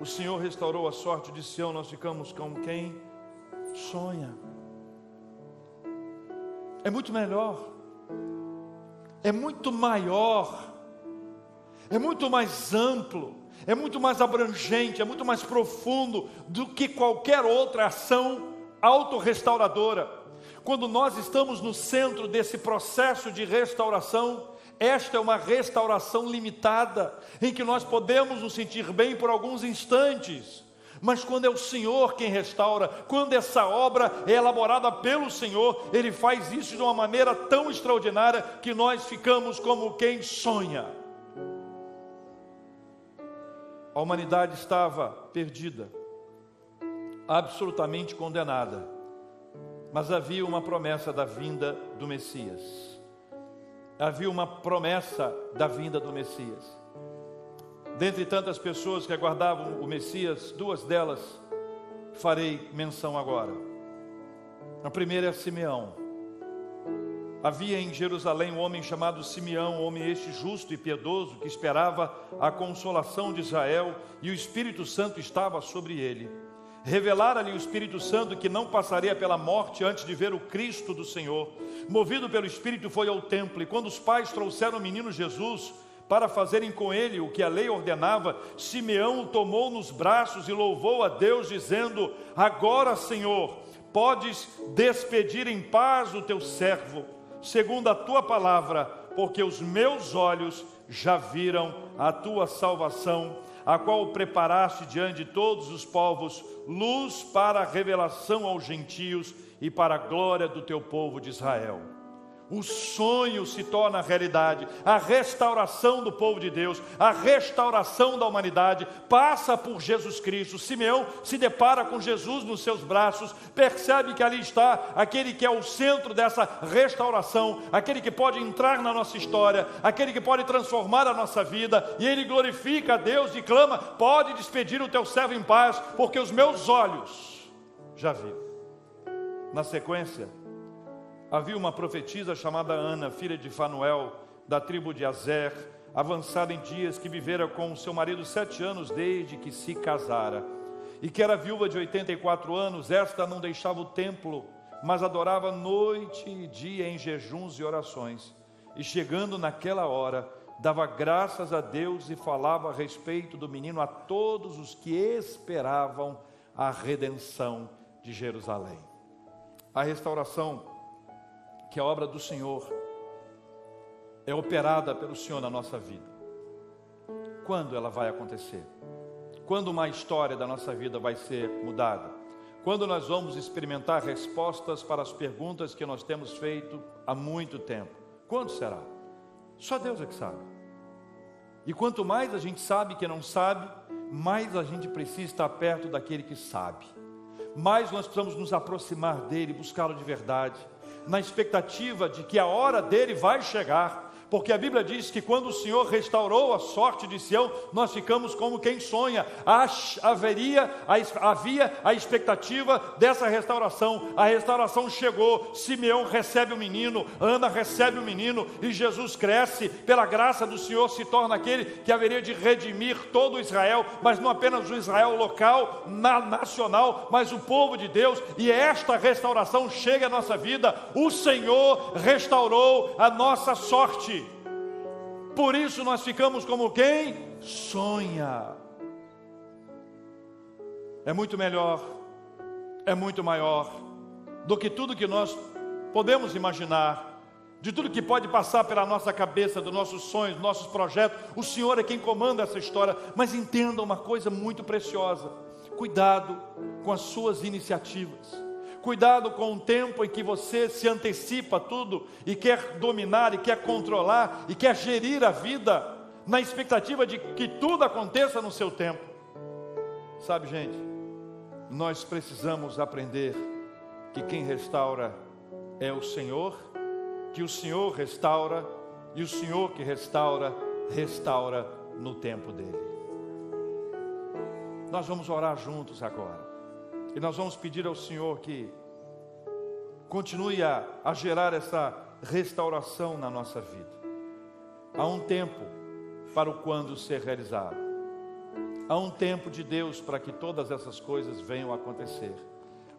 o 0.00 0.04
Senhor 0.04 0.40
restaurou 0.40 0.88
a 0.88 0.92
sorte 0.92 1.30
de 1.30 1.42
Sião, 1.42 1.72
nós 1.72 1.88
ficamos 1.88 2.32
com 2.32 2.56
quem 2.56 3.00
sonha. 3.72 4.36
É 6.82 6.90
muito 6.90 7.12
melhor, 7.12 7.68
é 9.22 9.30
muito 9.30 9.70
maior, 9.70 10.72
é 11.88 11.98
muito 11.98 12.28
mais 12.28 12.74
amplo, 12.74 13.45
é 13.66 13.74
muito 13.74 14.00
mais 14.00 14.20
abrangente, 14.20 15.00
é 15.00 15.04
muito 15.04 15.24
mais 15.24 15.42
profundo 15.42 16.28
do 16.48 16.66
que 16.66 16.88
qualquer 16.88 17.44
outra 17.44 17.86
ação 17.86 18.54
autorrestauradora. 18.80 20.10
Quando 20.64 20.88
nós 20.88 21.16
estamos 21.16 21.60
no 21.60 21.72
centro 21.72 22.26
desse 22.26 22.58
processo 22.58 23.30
de 23.30 23.44
restauração, 23.44 24.56
esta 24.78 25.16
é 25.16 25.20
uma 25.20 25.36
restauração 25.36 26.28
limitada, 26.28 27.16
em 27.40 27.52
que 27.52 27.64
nós 27.64 27.84
podemos 27.84 28.42
nos 28.42 28.52
sentir 28.52 28.92
bem 28.92 29.16
por 29.16 29.30
alguns 29.30 29.64
instantes, 29.64 30.64
mas 31.00 31.24
quando 31.24 31.44
é 31.44 31.48
o 31.48 31.56
Senhor 31.56 32.14
quem 32.14 32.30
restaura, 32.30 32.88
quando 33.06 33.32
essa 33.32 33.66
obra 33.66 34.10
é 34.26 34.32
elaborada 34.32 34.90
pelo 34.90 35.30
Senhor, 35.30 35.88
Ele 35.92 36.10
faz 36.10 36.52
isso 36.52 36.76
de 36.76 36.82
uma 36.82 36.94
maneira 36.94 37.34
tão 37.34 37.70
extraordinária 37.70 38.42
que 38.62 38.74
nós 38.74 39.04
ficamos 39.04 39.58
como 39.60 39.94
quem 39.94 40.22
sonha. 40.22 40.86
A 43.96 44.00
humanidade 44.00 44.54
estava 44.54 45.08
perdida, 45.32 45.90
absolutamente 47.26 48.14
condenada, 48.14 48.86
mas 49.92 50.12
havia 50.12 50.46
uma 50.46 50.62
promessa 50.62 51.12
da 51.12 51.24
vinda 51.24 51.72
do 51.98 52.06
Messias 52.06 52.96
havia 53.98 54.30
uma 54.30 54.46
promessa 54.46 55.34
da 55.54 55.66
vinda 55.66 55.98
do 55.98 56.12
Messias. 56.12 56.76
Dentre 57.98 58.26
tantas 58.26 58.58
pessoas 58.58 59.06
que 59.06 59.12
aguardavam 59.12 59.80
o 59.80 59.86
Messias, 59.86 60.52
duas 60.52 60.82
delas 60.82 61.20
farei 62.14 62.68
menção 62.72 63.16
agora. 63.16 63.52
A 64.84 64.90
primeira 64.90 65.28
é 65.28 65.32
Simeão. 65.32 66.05
Havia 67.46 67.78
em 67.78 67.94
Jerusalém 67.94 68.50
um 68.50 68.58
homem 68.58 68.82
chamado 68.82 69.22
Simeão, 69.22 69.80
homem 69.80 70.10
este 70.10 70.32
justo 70.32 70.74
e 70.74 70.76
piedoso, 70.76 71.36
que 71.36 71.46
esperava 71.46 72.12
a 72.40 72.50
consolação 72.50 73.32
de 73.32 73.40
Israel, 73.40 73.94
e 74.20 74.30
o 74.30 74.34
Espírito 74.34 74.84
Santo 74.84 75.20
estava 75.20 75.60
sobre 75.60 75.96
ele 75.96 76.28
revelara-lhe 76.82 77.50
o 77.50 77.56
Espírito 77.56 77.98
Santo 77.98 78.36
que 78.36 78.48
não 78.48 78.66
passaria 78.66 79.12
pela 79.12 79.36
morte 79.36 79.82
antes 79.82 80.04
de 80.04 80.14
ver 80.14 80.32
o 80.32 80.38
Cristo 80.38 80.94
do 80.94 81.04
Senhor. 81.04 81.48
Movido 81.88 82.30
pelo 82.30 82.46
Espírito, 82.46 82.88
foi 82.88 83.08
ao 83.08 83.20
templo, 83.20 83.60
e 83.60 83.66
quando 83.66 83.86
os 83.86 83.98
pais 83.98 84.30
trouxeram 84.30 84.78
o 84.78 84.80
menino 84.80 85.10
Jesus 85.10 85.74
para 86.08 86.28
fazerem 86.28 86.70
com 86.70 86.94
ele 86.94 87.18
o 87.18 87.28
que 87.28 87.42
a 87.42 87.48
lei 87.48 87.68
ordenava, 87.68 88.36
Simeão 88.56 89.22
o 89.22 89.26
tomou 89.26 89.68
nos 89.68 89.90
braços 89.90 90.48
e 90.48 90.52
louvou 90.52 91.02
a 91.02 91.08
Deus, 91.08 91.48
dizendo: 91.48 92.12
Agora, 92.36 92.94
Senhor, 92.94 93.56
podes 93.92 94.48
despedir 94.76 95.48
em 95.48 95.60
paz 95.60 96.14
o 96.14 96.22
teu 96.22 96.40
servo, 96.40 97.15
segundo 97.46 97.88
a 97.88 97.94
tua 97.94 98.22
palavra, 98.22 98.84
porque 99.14 99.42
os 99.42 99.60
meus 99.60 100.14
olhos 100.14 100.64
já 100.88 101.16
viram 101.16 101.74
a 101.98 102.12
tua 102.12 102.46
salvação 102.46 103.38
a 103.64 103.78
qual 103.78 104.08
preparaste 104.08 104.86
diante 104.86 105.24
de 105.24 105.32
todos 105.32 105.70
os 105.70 105.84
povos, 105.84 106.44
luz 106.68 107.24
para 107.24 107.60
a 107.60 107.64
revelação 107.64 108.46
aos 108.46 108.64
gentios 108.64 109.34
e 109.60 109.68
para 109.70 109.96
a 109.96 109.98
glória 109.98 110.46
do 110.46 110.62
teu 110.62 110.80
povo 110.80 111.20
de 111.20 111.30
Israel 111.30 111.95
o 112.50 112.62
sonho 112.62 113.44
se 113.44 113.64
torna 113.64 114.00
realidade, 114.00 114.68
a 114.84 114.98
restauração 114.98 116.04
do 116.04 116.12
povo 116.12 116.38
de 116.38 116.48
Deus, 116.48 116.80
a 116.98 117.10
restauração 117.10 118.18
da 118.18 118.26
humanidade 118.26 118.86
passa 119.08 119.56
por 119.56 119.80
Jesus 119.80 120.20
Cristo. 120.20 120.58
Simeão 120.58 121.06
se 121.24 121.36
depara 121.36 121.84
com 121.84 122.00
Jesus 122.00 122.44
nos 122.44 122.60
seus 122.60 122.80
braços, 122.80 123.34
percebe 123.54 124.14
que 124.14 124.22
ali 124.22 124.40
está 124.40 124.92
aquele 124.94 125.34
que 125.34 125.44
é 125.44 125.50
o 125.50 125.62
centro 125.62 126.14
dessa 126.14 126.48
restauração, 126.62 127.62
aquele 127.72 128.00
que 128.00 128.10
pode 128.10 128.38
entrar 128.38 128.80
na 128.80 128.92
nossa 128.92 129.16
história, 129.16 129.66
aquele 129.82 130.12
que 130.12 130.20
pode 130.20 130.44
transformar 130.44 131.06
a 131.08 131.14
nossa 131.14 131.42
vida, 131.42 131.96
e 131.98 132.06
ele 132.06 132.24
glorifica 132.24 132.94
a 132.94 132.98
Deus 132.98 133.34
e 133.34 133.42
clama: 133.42 133.78
Pode 133.78 134.34
despedir 134.34 134.80
o 134.80 134.88
teu 134.88 135.04
servo 135.04 135.34
em 135.34 135.42
paz, 135.42 135.80
porque 135.96 136.18
os 136.18 136.30
meus 136.30 136.68
olhos 136.68 137.50
já 137.96 138.12
viram. 138.12 138.46
Na 139.52 139.64
sequência, 139.64 140.28
Havia 141.30 141.56
uma 141.56 141.72
profetisa 141.72 142.36
chamada 142.36 142.72
Ana, 142.72 143.10
filha 143.10 143.36
de 143.36 143.50
Fanuel, 143.50 144.12
da 144.46 144.60
tribo 144.60 144.94
de 144.94 145.04
Azer, 145.04 145.52
avançada 145.92 146.52
em 146.54 146.60
dias, 146.60 146.98
que 146.98 147.08
vivera 147.08 147.48
com 147.48 147.74
seu 147.74 147.92
marido 147.92 148.24
sete 148.24 148.62
anos 148.62 148.92
desde 148.92 149.36
que 149.36 149.50
se 149.50 149.74
casara, 149.74 150.44
e 151.02 151.10
que 151.10 151.20
era 151.20 151.36
viúva 151.36 151.68
de 151.68 151.78
84 151.78 152.54
anos. 152.54 152.92
Esta 152.92 153.26
não 153.26 153.40
deixava 153.40 153.80
o 153.80 153.86
templo, 153.86 154.44
mas 154.84 155.02
adorava 155.02 155.50
noite 155.50 156.30
e 156.30 156.46
dia 156.46 156.88
em 156.88 156.96
jejuns 156.96 157.58
e 157.58 157.64
orações. 157.64 158.32
E 158.76 158.84
chegando 158.84 159.36
naquela 159.36 159.86
hora, 159.86 160.30
dava 160.60 160.86
graças 160.86 161.52
a 161.52 161.60
Deus 161.60 162.08
e 162.08 162.14
falava 162.14 162.70
a 162.70 162.72
respeito 162.72 163.36
do 163.36 163.48
menino 163.48 163.80
a 163.80 163.86
todos 163.88 164.60
os 164.60 164.76
que 164.76 164.94
esperavam 164.94 166.20
a 166.56 166.70
redenção 166.70 167.68
de 168.00 168.12
Jerusalém. 168.12 168.78
A 169.74 169.82
restauração 169.82 170.75
que 171.70 171.80
a 171.80 171.84
obra 171.84 172.06
do 172.06 172.18
Senhor 172.18 172.66
é 174.26 174.34
operada 174.34 174.94
pelo 174.94 175.14
Senhor 175.14 175.40
na 175.40 175.50
nossa 175.50 175.78
vida. 175.78 176.04
Quando 177.44 177.76
ela 177.76 177.88
vai 177.88 178.08
acontecer? 178.08 178.64
Quando 179.46 179.68
uma 179.68 179.88
história 179.88 180.36
da 180.36 180.46
nossa 180.46 180.74
vida 180.74 180.98
vai 180.98 181.14
ser 181.14 181.48
mudada? 181.48 182.10
Quando 182.64 182.86
nós 182.86 183.06
vamos 183.06 183.36
experimentar 183.36 184.02
respostas 184.02 184.82
para 184.82 185.00
as 185.00 185.12
perguntas 185.12 185.74
que 185.74 185.86
nós 185.86 186.02
temos 186.02 186.36
feito 186.36 186.82
há 187.06 187.14
muito 187.14 187.60
tempo? 187.60 187.94
Quando 188.26 188.50
será? 188.50 188.82
Só 189.56 189.78
Deus 189.78 190.00
é 190.00 190.06
que 190.06 190.14
sabe. 190.14 190.44
E 191.64 191.72
quanto 191.72 192.04
mais 192.04 192.34
a 192.34 192.38
gente 192.38 192.60
sabe 192.60 192.96
que 192.96 193.06
não 193.06 193.22
sabe, 193.22 193.68
mais 194.10 194.56
a 194.56 194.64
gente 194.64 194.88
precisa 194.88 195.22
estar 195.22 195.48
perto 195.48 195.88
daquele 195.88 196.24
que 196.24 196.34
sabe. 196.34 196.84
Mais 197.54 197.92
nós 197.92 198.06
precisamos 198.06 198.36
nos 198.36 198.52
aproximar 198.52 199.20
dele, 199.22 199.52
buscá-lo 199.52 199.94
de 199.94 200.02
verdade 200.02 200.58
na 201.06 201.20
expectativa 201.20 202.08
de 202.08 202.22
que 202.22 202.38
a 202.38 202.46
hora 202.46 202.82
dele 202.82 203.14
vai 203.14 203.40
chegar 203.42 204.05
porque 204.30 204.52
a 204.52 204.58
Bíblia 204.58 204.82
diz 204.82 205.10
que 205.10 205.22
quando 205.22 205.48
o 205.48 205.52
Senhor 205.52 205.86
restaurou 205.86 206.52
a 206.52 206.58
sorte 206.58 207.06
de 207.06 207.18
Sião, 207.18 207.50
nós 207.72 207.92
ficamos 207.92 208.34
como 208.34 208.58
quem 208.58 208.80
sonha. 208.80 209.24
Haveria, 210.02 210.70
havia 211.20 211.72
a 211.84 211.94
expectativa 211.94 212.96
dessa 212.98 213.28
restauração. 213.28 214.08
A 214.16 214.24
restauração 214.24 214.90
chegou. 214.90 215.54
Simeão 215.54 216.04
recebe 216.04 216.52
o 216.52 216.56
menino, 216.56 217.06
Ana 217.20 217.48
recebe 217.48 217.98
o 217.98 218.02
menino, 218.02 218.46
e 218.60 218.72
Jesus 218.72 219.14
cresce. 219.14 219.68
Pela 219.68 220.06
graça 220.06 220.46
do 220.46 220.58
Senhor, 220.58 220.88
se 220.88 221.04
torna 221.04 221.36
aquele 221.36 221.64
que 221.64 221.92
haveria 221.92 222.20
de 222.20 222.32
redimir 222.32 222.96
todo 223.12 223.40
Israel, 223.40 223.86
mas 224.02 224.18
não 224.18 224.30
apenas 224.30 224.68
o 224.68 224.74
Israel 224.74 225.16
local, 225.16 225.84
na, 225.86 226.20
nacional, 226.20 227.08
mas 227.10 227.30
o 227.30 227.38
povo 227.38 227.76
de 227.76 227.86
Deus. 227.86 228.20
E 228.36 228.50
esta 228.50 228.96
restauração 228.96 229.70
chega 229.70 230.06
à 230.06 230.10
nossa 230.10 230.36
vida. 230.36 230.74
O 230.94 231.10
Senhor 231.10 231.92
restaurou 231.94 232.96
a 232.98 233.08
nossa 233.08 233.54
sorte. 233.54 234.25
Por 235.36 235.54
isso 235.54 235.84
nós 235.84 236.02
ficamos 236.02 236.46
como 236.46 236.70
quem 236.70 237.14
sonha. 237.42 238.56
É 241.04 241.12
muito 241.12 241.36
melhor, 241.36 241.84
é 242.86 242.94
muito 242.94 243.22
maior 243.22 243.70
do 244.46 244.56
que 244.56 244.70
tudo 244.70 244.96
que 244.96 245.06
nós 245.06 245.36
podemos 245.92 246.34
imaginar, 246.34 247.20
de 247.60 247.70
tudo 247.70 247.90
que 247.90 248.00
pode 248.00 248.28
passar 248.28 248.64
pela 248.64 248.86
nossa 248.86 249.12
cabeça, 249.12 249.60
dos 249.60 249.74
nossos 249.74 250.04
sonhos, 250.04 250.40
nossos 250.40 250.68
projetos. 250.68 251.18
O 251.36 251.42
Senhor 251.42 251.78
é 251.78 251.82
quem 251.82 251.98
comanda 251.98 252.42
essa 252.42 252.58
história, 252.58 252.96
mas 253.14 253.34
entenda 253.34 253.82
uma 253.82 253.98
coisa 253.98 254.30
muito 254.30 254.64
preciosa: 254.64 255.30
cuidado 255.76 256.34
com 256.82 256.90
as 256.90 257.02
suas 257.02 257.44
iniciativas. 257.44 258.45
Cuidado 258.86 259.32
com 259.32 259.52
o 259.52 259.58
tempo 259.58 260.04
em 260.04 260.08
que 260.08 260.22
você 260.22 260.68
se 260.68 260.88
antecipa 260.88 261.58
tudo 261.58 262.06
e 262.24 262.36
quer 262.36 262.78
dominar 262.78 263.34
e 263.34 263.38
quer 263.38 263.60
controlar 263.62 264.44
e 264.48 264.54
quer 264.54 264.76
gerir 264.76 265.24
a 265.24 265.32
vida 265.32 265.84
na 266.24 266.40
expectativa 266.40 267.04
de 267.04 267.18
que 267.18 267.48
tudo 267.48 267.82
aconteça 267.82 268.40
no 268.40 268.52
seu 268.52 268.70
tempo. 268.70 269.04
Sabe, 270.20 270.46
gente, 270.46 270.78
nós 271.68 272.04
precisamos 272.04 272.78
aprender 272.78 273.34
que 274.14 274.22
quem 274.22 274.44
restaura 274.44 275.12
é 275.80 275.92
o 275.92 276.00
Senhor, 276.00 276.56
que 277.34 277.42
o 277.42 277.48
Senhor 277.48 277.92
restaura 277.92 278.64
e 279.16 279.22
o 279.24 279.26
Senhor 279.26 279.72
que 279.72 279.82
restaura, 279.82 280.54
restaura 280.90 281.66
no 281.98 282.14
tempo 282.14 282.52
dele. 282.52 282.78
Nós 284.92 285.08
vamos 285.08 285.28
orar 285.28 285.56
juntos 285.56 286.04
agora. 286.04 286.45
E 287.16 287.20
nós 287.20 287.34
vamos 287.34 287.56
pedir 287.56 287.86
ao 287.86 287.94
Senhor 287.94 288.40
que 288.40 288.70
continue 290.06 290.62
a, 290.62 290.86
a 291.02 291.14
gerar 291.14 291.54
essa 291.54 291.96
restauração 292.22 293.16
na 293.16 293.30
nossa 293.30 293.58
vida. 293.58 293.88
Há 294.94 295.06
um 295.06 295.20
tempo 295.20 295.62
para 296.34 296.50
o 296.50 296.58
quando 296.58 296.94
ser 296.94 297.22
realizado. 297.22 297.74
Há 298.86 298.98
um 298.98 299.08
tempo 299.08 299.50
de 299.50 299.64
Deus 299.64 299.98
para 299.98 300.20
que 300.20 300.30
todas 300.30 300.70
essas 300.70 301.00
coisas 301.00 301.40
venham 301.40 301.72
a 301.72 301.76
acontecer. 301.76 302.34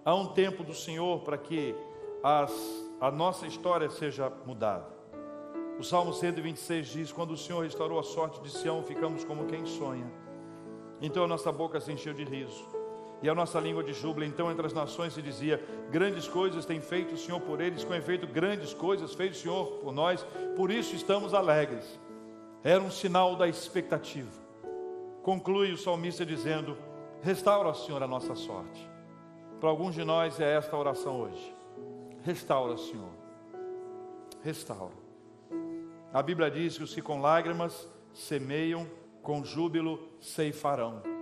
Há 0.04 0.16
um 0.16 0.34
tempo 0.34 0.64
do 0.64 0.74
Senhor 0.74 1.20
para 1.20 1.38
que 1.38 1.76
as, 2.24 2.52
a 3.00 3.12
nossa 3.12 3.46
história 3.46 3.88
seja 3.88 4.34
mudada. 4.48 4.88
O 5.78 5.84
Salmo 5.84 6.12
126 6.12 6.88
diz: 6.88 7.12
Quando 7.12 7.34
o 7.36 7.38
Senhor 7.38 7.62
restaurou 7.62 8.00
a 8.00 8.04
sorte 8.04 8.42
de 8.42 8.50
Sião, 8.50 8.82
ficamos 8.82 9.24
como 9.24 9.46
quem 9.46 9.64
sonha. 9.68 10.12
Então 11.00 11.24
a 11.24 11.28
nossa 11.28 11.52
boca 11.52 11.80
se 11.80 11.92
encheu 11.92 12.16
de 12.16 12.24
riso 12.24 12.77
e 13.22 13.30
a 13.30 13.36
nossa 13.36 13.60
língua 13.60 13.84
de 13.84 13.94
júbilo. 13.94 14.26
Então 14.26 14.52
entre 14.52 14.66
as 14.66 14.74
nações 14.74 15.14
se 15.14 15.22
dizia: 15.22 15.64
Grandes 15.92 16.28
coisas 16.28 16.66
tem 16.66 16.82
feito 16.82 17.16
o 17.16 17.18
Senhor 17.18 17.40
por 17.42 17.62
eles, 17.62 17.84
com 17.84 17.94
efeito, 17.94 18.28
grandes 18.28 18.74
coisas 18.74 19.14
fez 19.14 19.38
o 19.38 19.42
Senhor 19.42 19.66
por 19.80 19.94
nós, 19.94 20.26
por 20.56 20.72
isso 20.72 20.96
estamos 20.96 21.34
alegres. 21.34 22.00
Era 22.64 22.82
um 22.82 22.92
sinal 22.92 23.36
da 23.36 23.48
expectativa. 23.48 24.30
Conclui 25.24 25.72
o 25.72 25.78
salmista 25.78 26.26
dizendo: 26.26 26.78
Restaura, 27.22 27.74
Senhor, 27.74 28.02
a 28.02 28.08
nossa 28.08 28.36
sorte. 28.36 28.90
Para 29.60 29.70
alguns 29.70 29.96
de 29.96 30.04
nós 30.04 30.40
é 30.40 30.56
esta 30.56 30.76
a 30.76 30.80
oração 30.80 31.22
hoje. 31.22 31.56
Restaura, 32.24 32.78
Senhor. 32.78 33.10
Restaura. 34.44 35.08
A 36.14 36.22
Bíblia 36.22 36.50
diz 36.50 36.78
que 36.78 36.84
os 36.84 36.94
que 36.94 37.02
com 37.02 37.22
lágrimas 37.22 37.88
semeiam, 38.14 38.88
com 39.22 39.44
júbilo 39.44 40.00
ceifarão. 40.20 41.17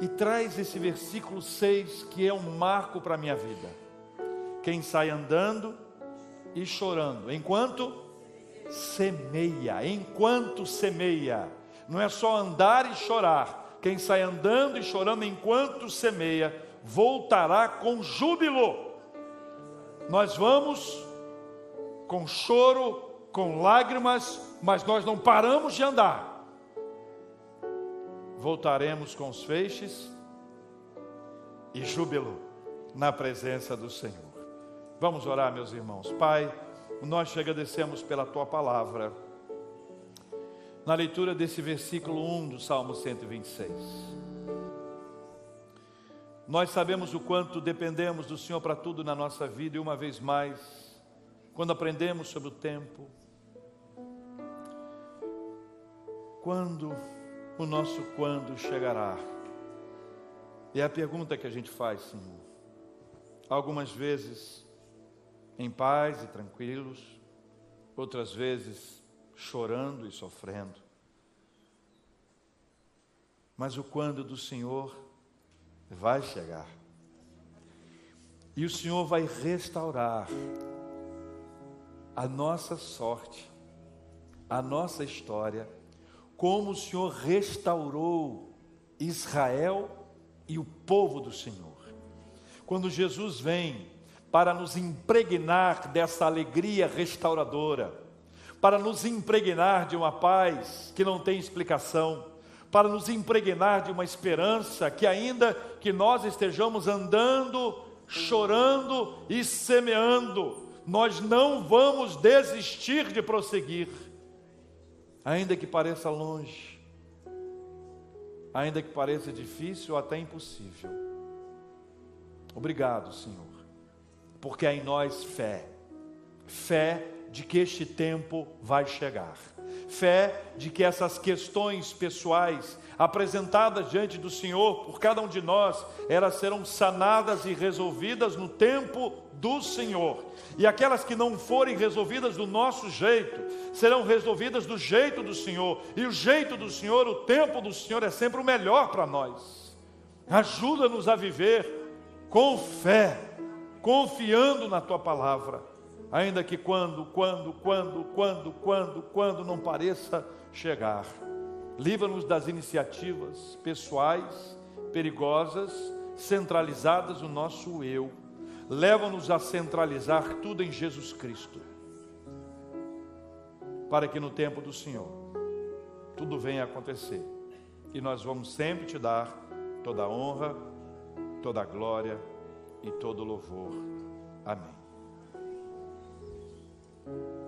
E 0.00 0.08
traz 0.08 0.58
esse 0.58 0.78
versículo 0.78 1.42
6 1.42 2.04
que 2.04 2.26
é 2.26 2.32
um 2.32 2.56
marco 2.56 3.00
para 3.00 3.14
a 3.14 3.18
minha 3.18 3.36
vida. 3.36 3.68
Quem 4.62 4.82
sai 4.82 5.10
andando 5.10 5.74
e 6.54 6.64
chorando, 6.64 7.30
enquanto 7.30 7.92
semeia, 8.70 9.84
enquanto 9.86 10.64
semeia, 10.64 11.48
não 11.88 12.00
é 12.00 12.08
só 12.08 12.36
andar 12.36 12.90
e 12.90 12.94
chorar. 12.94 13.78
Quem 13.82 13.98
sai 13.98 14.22
andando 14.22 14.78
e 14.78 14.82
chorando 14.82 15.24
enquanto 15.24 15.90
semeia, 15.90 16.54
voltará 16.84 17.68
com 17.68 18.02
júbilo. 18.02 18.90
Nós 20.08 20.36
vamos 20.36 21.04
com 22.06 22.26
choro, 22.26 23.10
com 23.32 23.60
lágrimas, 23.60 24.40
mas 24.62 24.84
nós 24.84 25.04
não 25.04 25.16
paramos 25.16 25.74
de 25.74 25.82
andar. 25.82 26.29
Voltaremos 28.40 29.14
com 29.14 29.28
os 29.28 29.44
feixes 29.44 30.10
e 31.72 31.84
júbilo 31.84 32.40
na 32.94 33.12
presença 33.12 33.76
do 33.76 33.88
Senhor. 33.88 34.30
Vamos 34.98 35.26
orar, 35.26 35.52
meus 35.52 35.72
irmãos. 35.72 36.10
Pai, 36.12 36.52
nós 37.02 37.30
te 37.30 37.38
agradecemos 37.38 38.02
pela 38.02 38.26
tua 38.26 38.44
palavra. 38.44 39.12
Na 40.84 40.94
leitura 40.94 41.34
desse 41.34 41.60
versículo 41.62 42.20
1 42.20 42.48
do 42.48 42.58
Salmo 42.58 42.94
126. 42.94 43.70
Nós 46.48 46.70
sabemos 46.70 47.14
o 47.14 47.20
quanto 47.20 47.60
dependemos 47.60 48.26
do 48.26 48.36
Senhor 48.36 48.60
para 48.60 48.74
tudo 48.74 49.04
na 49.04 49.14
nossa 49.14 49.46
vida 49.46 49.76
e 49.76 49.80
uma 49.80 49.94
vez 49.94 50.18
mais, 50.18 50.98
quando 51.52 51.70
aprendemos 51.70 52.28
sobre 52.28 52.48
o 52.48 52.52
tempo, 52.52 53.06
Quando 56.42 56.96
o 57.60 57.66
nosso 57.66 58.02
quando 58.16 58.56
chegará? 58.56 59.18
É 60.74 60.82
a 60.82 60.88
pergunta 60.88 61.36
que 61.36 61.46
a 61.46 61.50
gente 61.50 61.68
faz, 61.68 62.00
Senhor. 62.00 62.40
Algumas 63.50 63.90
vezes 63.92 64.66
em 65.58 65.70
paz 65.70 66.22
e 66.22 66.26
tranquilos, 66.28 67.20
outras 67.94 68.32
vezes 68.32 69.04
chorando 69.34 70.06
e 70.06 70.10
sofrendo. 70.10 70.80
Mas 73.58 73.76
o 73.76 73.84
quando 73.84 74.24
do 74.24 74.38
Senhor 74.38 74.96
vai 75.90 76.22
chegar. 76.22 76.66
E 78.56 78.64
o 78.64 78.70
Senhor 78.70 79.04
vai 79.04 79.26
restaurar 79.26 80.28
a 82.16 82.26
nossa 82.26 82.78
sorte, 82.78 83.50
a 84.48 84.62
nossa 84.62 85.04
história 85.04 85.68
como 86.40 86.70
o 86.70 86.74
Senhor 86.74 87.12
restaurou 87.12 88.56
Israel 88.98 89.90
e 90.48 90.58
o 90.58 90.64
povo 90.64 91.20
do 91.20 91.30
Senhor. 91.30 91.76
Quando 92.64 92.88
Jesus 92.88 93.38
vem 93.38 93.86
para 94.32 94.54
nos 94.54 94.74
impregnar 94.74 95.92
dessa 95.92 96.24
alegria 96.24 96.86
restauradora, 96.86 97.92
para 98.58 98.78
nos 98.78 99.04
impregnar 99.04 99.86
de 99.86 99.96
uma 99.96 100.10
paz 100.10 100.90
que 100.96 101.04
não 101.04 101.18
tem 101.18 101.38
explicação, 101.38 102.24
para 102.70 102.88
nos 102.88 103.10
impregnar 103.10 103.82
de 103.82 103.92
uma 103.92 104.02
esperança 104.02 104.90
que, 104.90 105.06
ainda 105.06 105.52
que 105.78 105.92
nós 105.92 106.24
estejamos 106.24 106.88
andando, 106.88 107.78
chorando 108.08 109.18
e 109.28 109.44
semeando, 109.44 110.56
nós 110.86 111.20
não 111.20 111.68
vamos 111.68 112.16
desistir 112.16 113.12
de 113.12 113.20
prosseguir 113.20 113.88
ainda 115.24 115.56
que 115.56 115.66
pareça 115.66 116.10
longe, 116.10 116.80
ainda 118.52 118.82
que 118.82 118.90
pareça 118.90 119.32
difícil 119.32 119.94
ou 119.94 120.00
até 120.00 120.18
impossível. 120.18 120.90
Obrigado, 122.54 123.12
Senhor, 123.12 123.64
porque 124.40 124.66
há 124.66 124.74
em 124.74 124.82
nós 124.82 125.22
fé, 125.22 125.68
fé 126.46 127.06
de 127.30 127.44
que 127.44 127.58
este 127.58 127.86
tempo 127.86 128.46
vai 128.60 128.86
chegar, 128.86 129.36
fé 129.88 130.42
de 130.56 130.70
que 130.70 130.84
essas 130.84 131.18
questões 131.18 131.92
pessoais 131.92 132.78
apresentadas 132.98 133.90
diante 133.90 134.18
do 134.18 134.28
Senhor 134.28 134.84
por 134.84 135.00
cada 135.00 135.22
um 135.22 135.28
de 135.28 135.40
nós, 135.40 135.84
elas 136.08 136.34
serão 136.34 136.64
sanadas 136.64 137.44
e 137.46 137.54
resolvidas 137.54 138.36
no 138.36 138.48
tempo 138.48 139.14
do 139.34 139.62
Senhor. 139.62 140.22
E 140.58 140.66
aquelas 140.66 141.02
que 141.02 141.16
não 141.16 141.38
forem 141.38 141.76
resolvidas 141.76 142.36
do 142.36 142.46
nosso 142.46 142.90
jeito, 142.90 143.40
serão 143.72 144.04
resolvidas 144.04 144.66
do 144.66 144.76
jeito 144.76 145.22
do 145.22 145.34
Senhor. 145.34 145.80
E 145.96 146.04
o 146.04 146.12
jeito 146.12 146.56
do 146.56 146.70
Senhor, 146.70 147.08
o 147.08 147.24
tempo 147.24 147.60
do 147.62 147.72
Senhor 147.72 148.02
é 148.02 148.10
sempre 148.10 148.40
o 148.40 148.44
melhor 148.44 148.90
para 148.90 149.06
nós. 149.06 149.74
Ajuda-nos 150.28 151.08
a 151.08 151.16
viver 151.16 151.66
com 152.28 152.58
fé, 152.58 153.18
confiando 153.82 154.68
na 154.68 154.80
tua 154.80 154.98
palavra, 154.98 155.62
ainda 156.10 156.42
que 156.42 156.56
quando, 156.56 157.06
quando, 157.06 157.52
quando, 157.52 158.04
quando, 158.04 158.52
quando, 158.52 159.02
quando 159.02 159.44
não 159.44 159.58
pareça 159.58 160.26
chegar. 160.52 161.06
Livra-nos 161.78 162.24
das 162.24 162.48
iniciativas 162.48 163.58
pessoais, 163.62 164.58
perigosas, 164.92 165.72
centralizadas 166.16 167.22
no 167.22 167.28
nosso 167.28 167.82
eu. 167.84 168.10
Leva-nos 168.68 169.30
a 169.30 169.38
centralizar 169.38 170.36
tudo 170.36 170.62
em 170.62 170.70
Jesus 170.70 171.12
Cristo. 171.12 171.60
Para 173.88 174.06
que 174.06 174.20
no 174.20 174.30
tempo 174.30 174.60
do 174.60 174.72
Senhor 174.72 175.08
tudo 176.16 176.38
venha 176.38 176.62
a 176.62 176.66
acontecer. 176.66 177.24
E 177.94 178.00
nós 178.00 178.22
vamos 178.22 178.52
sempre 178.52 178.86
te 178.86 178.98
dar 178.98 179.34
toda 179.82 180.02
a 180.02 180.08
honra, 180.08 180.54
toda 181.42 181.62
a 181.62 181.64
glória 181.64 182.20
e 182.82 182.90
todo 182.90 183.20
o 183.20 183.24
louvor. 183.24 183.72
Amém. 184.44 184.79
Thank 187.06 187.16
you. 187.16 187.39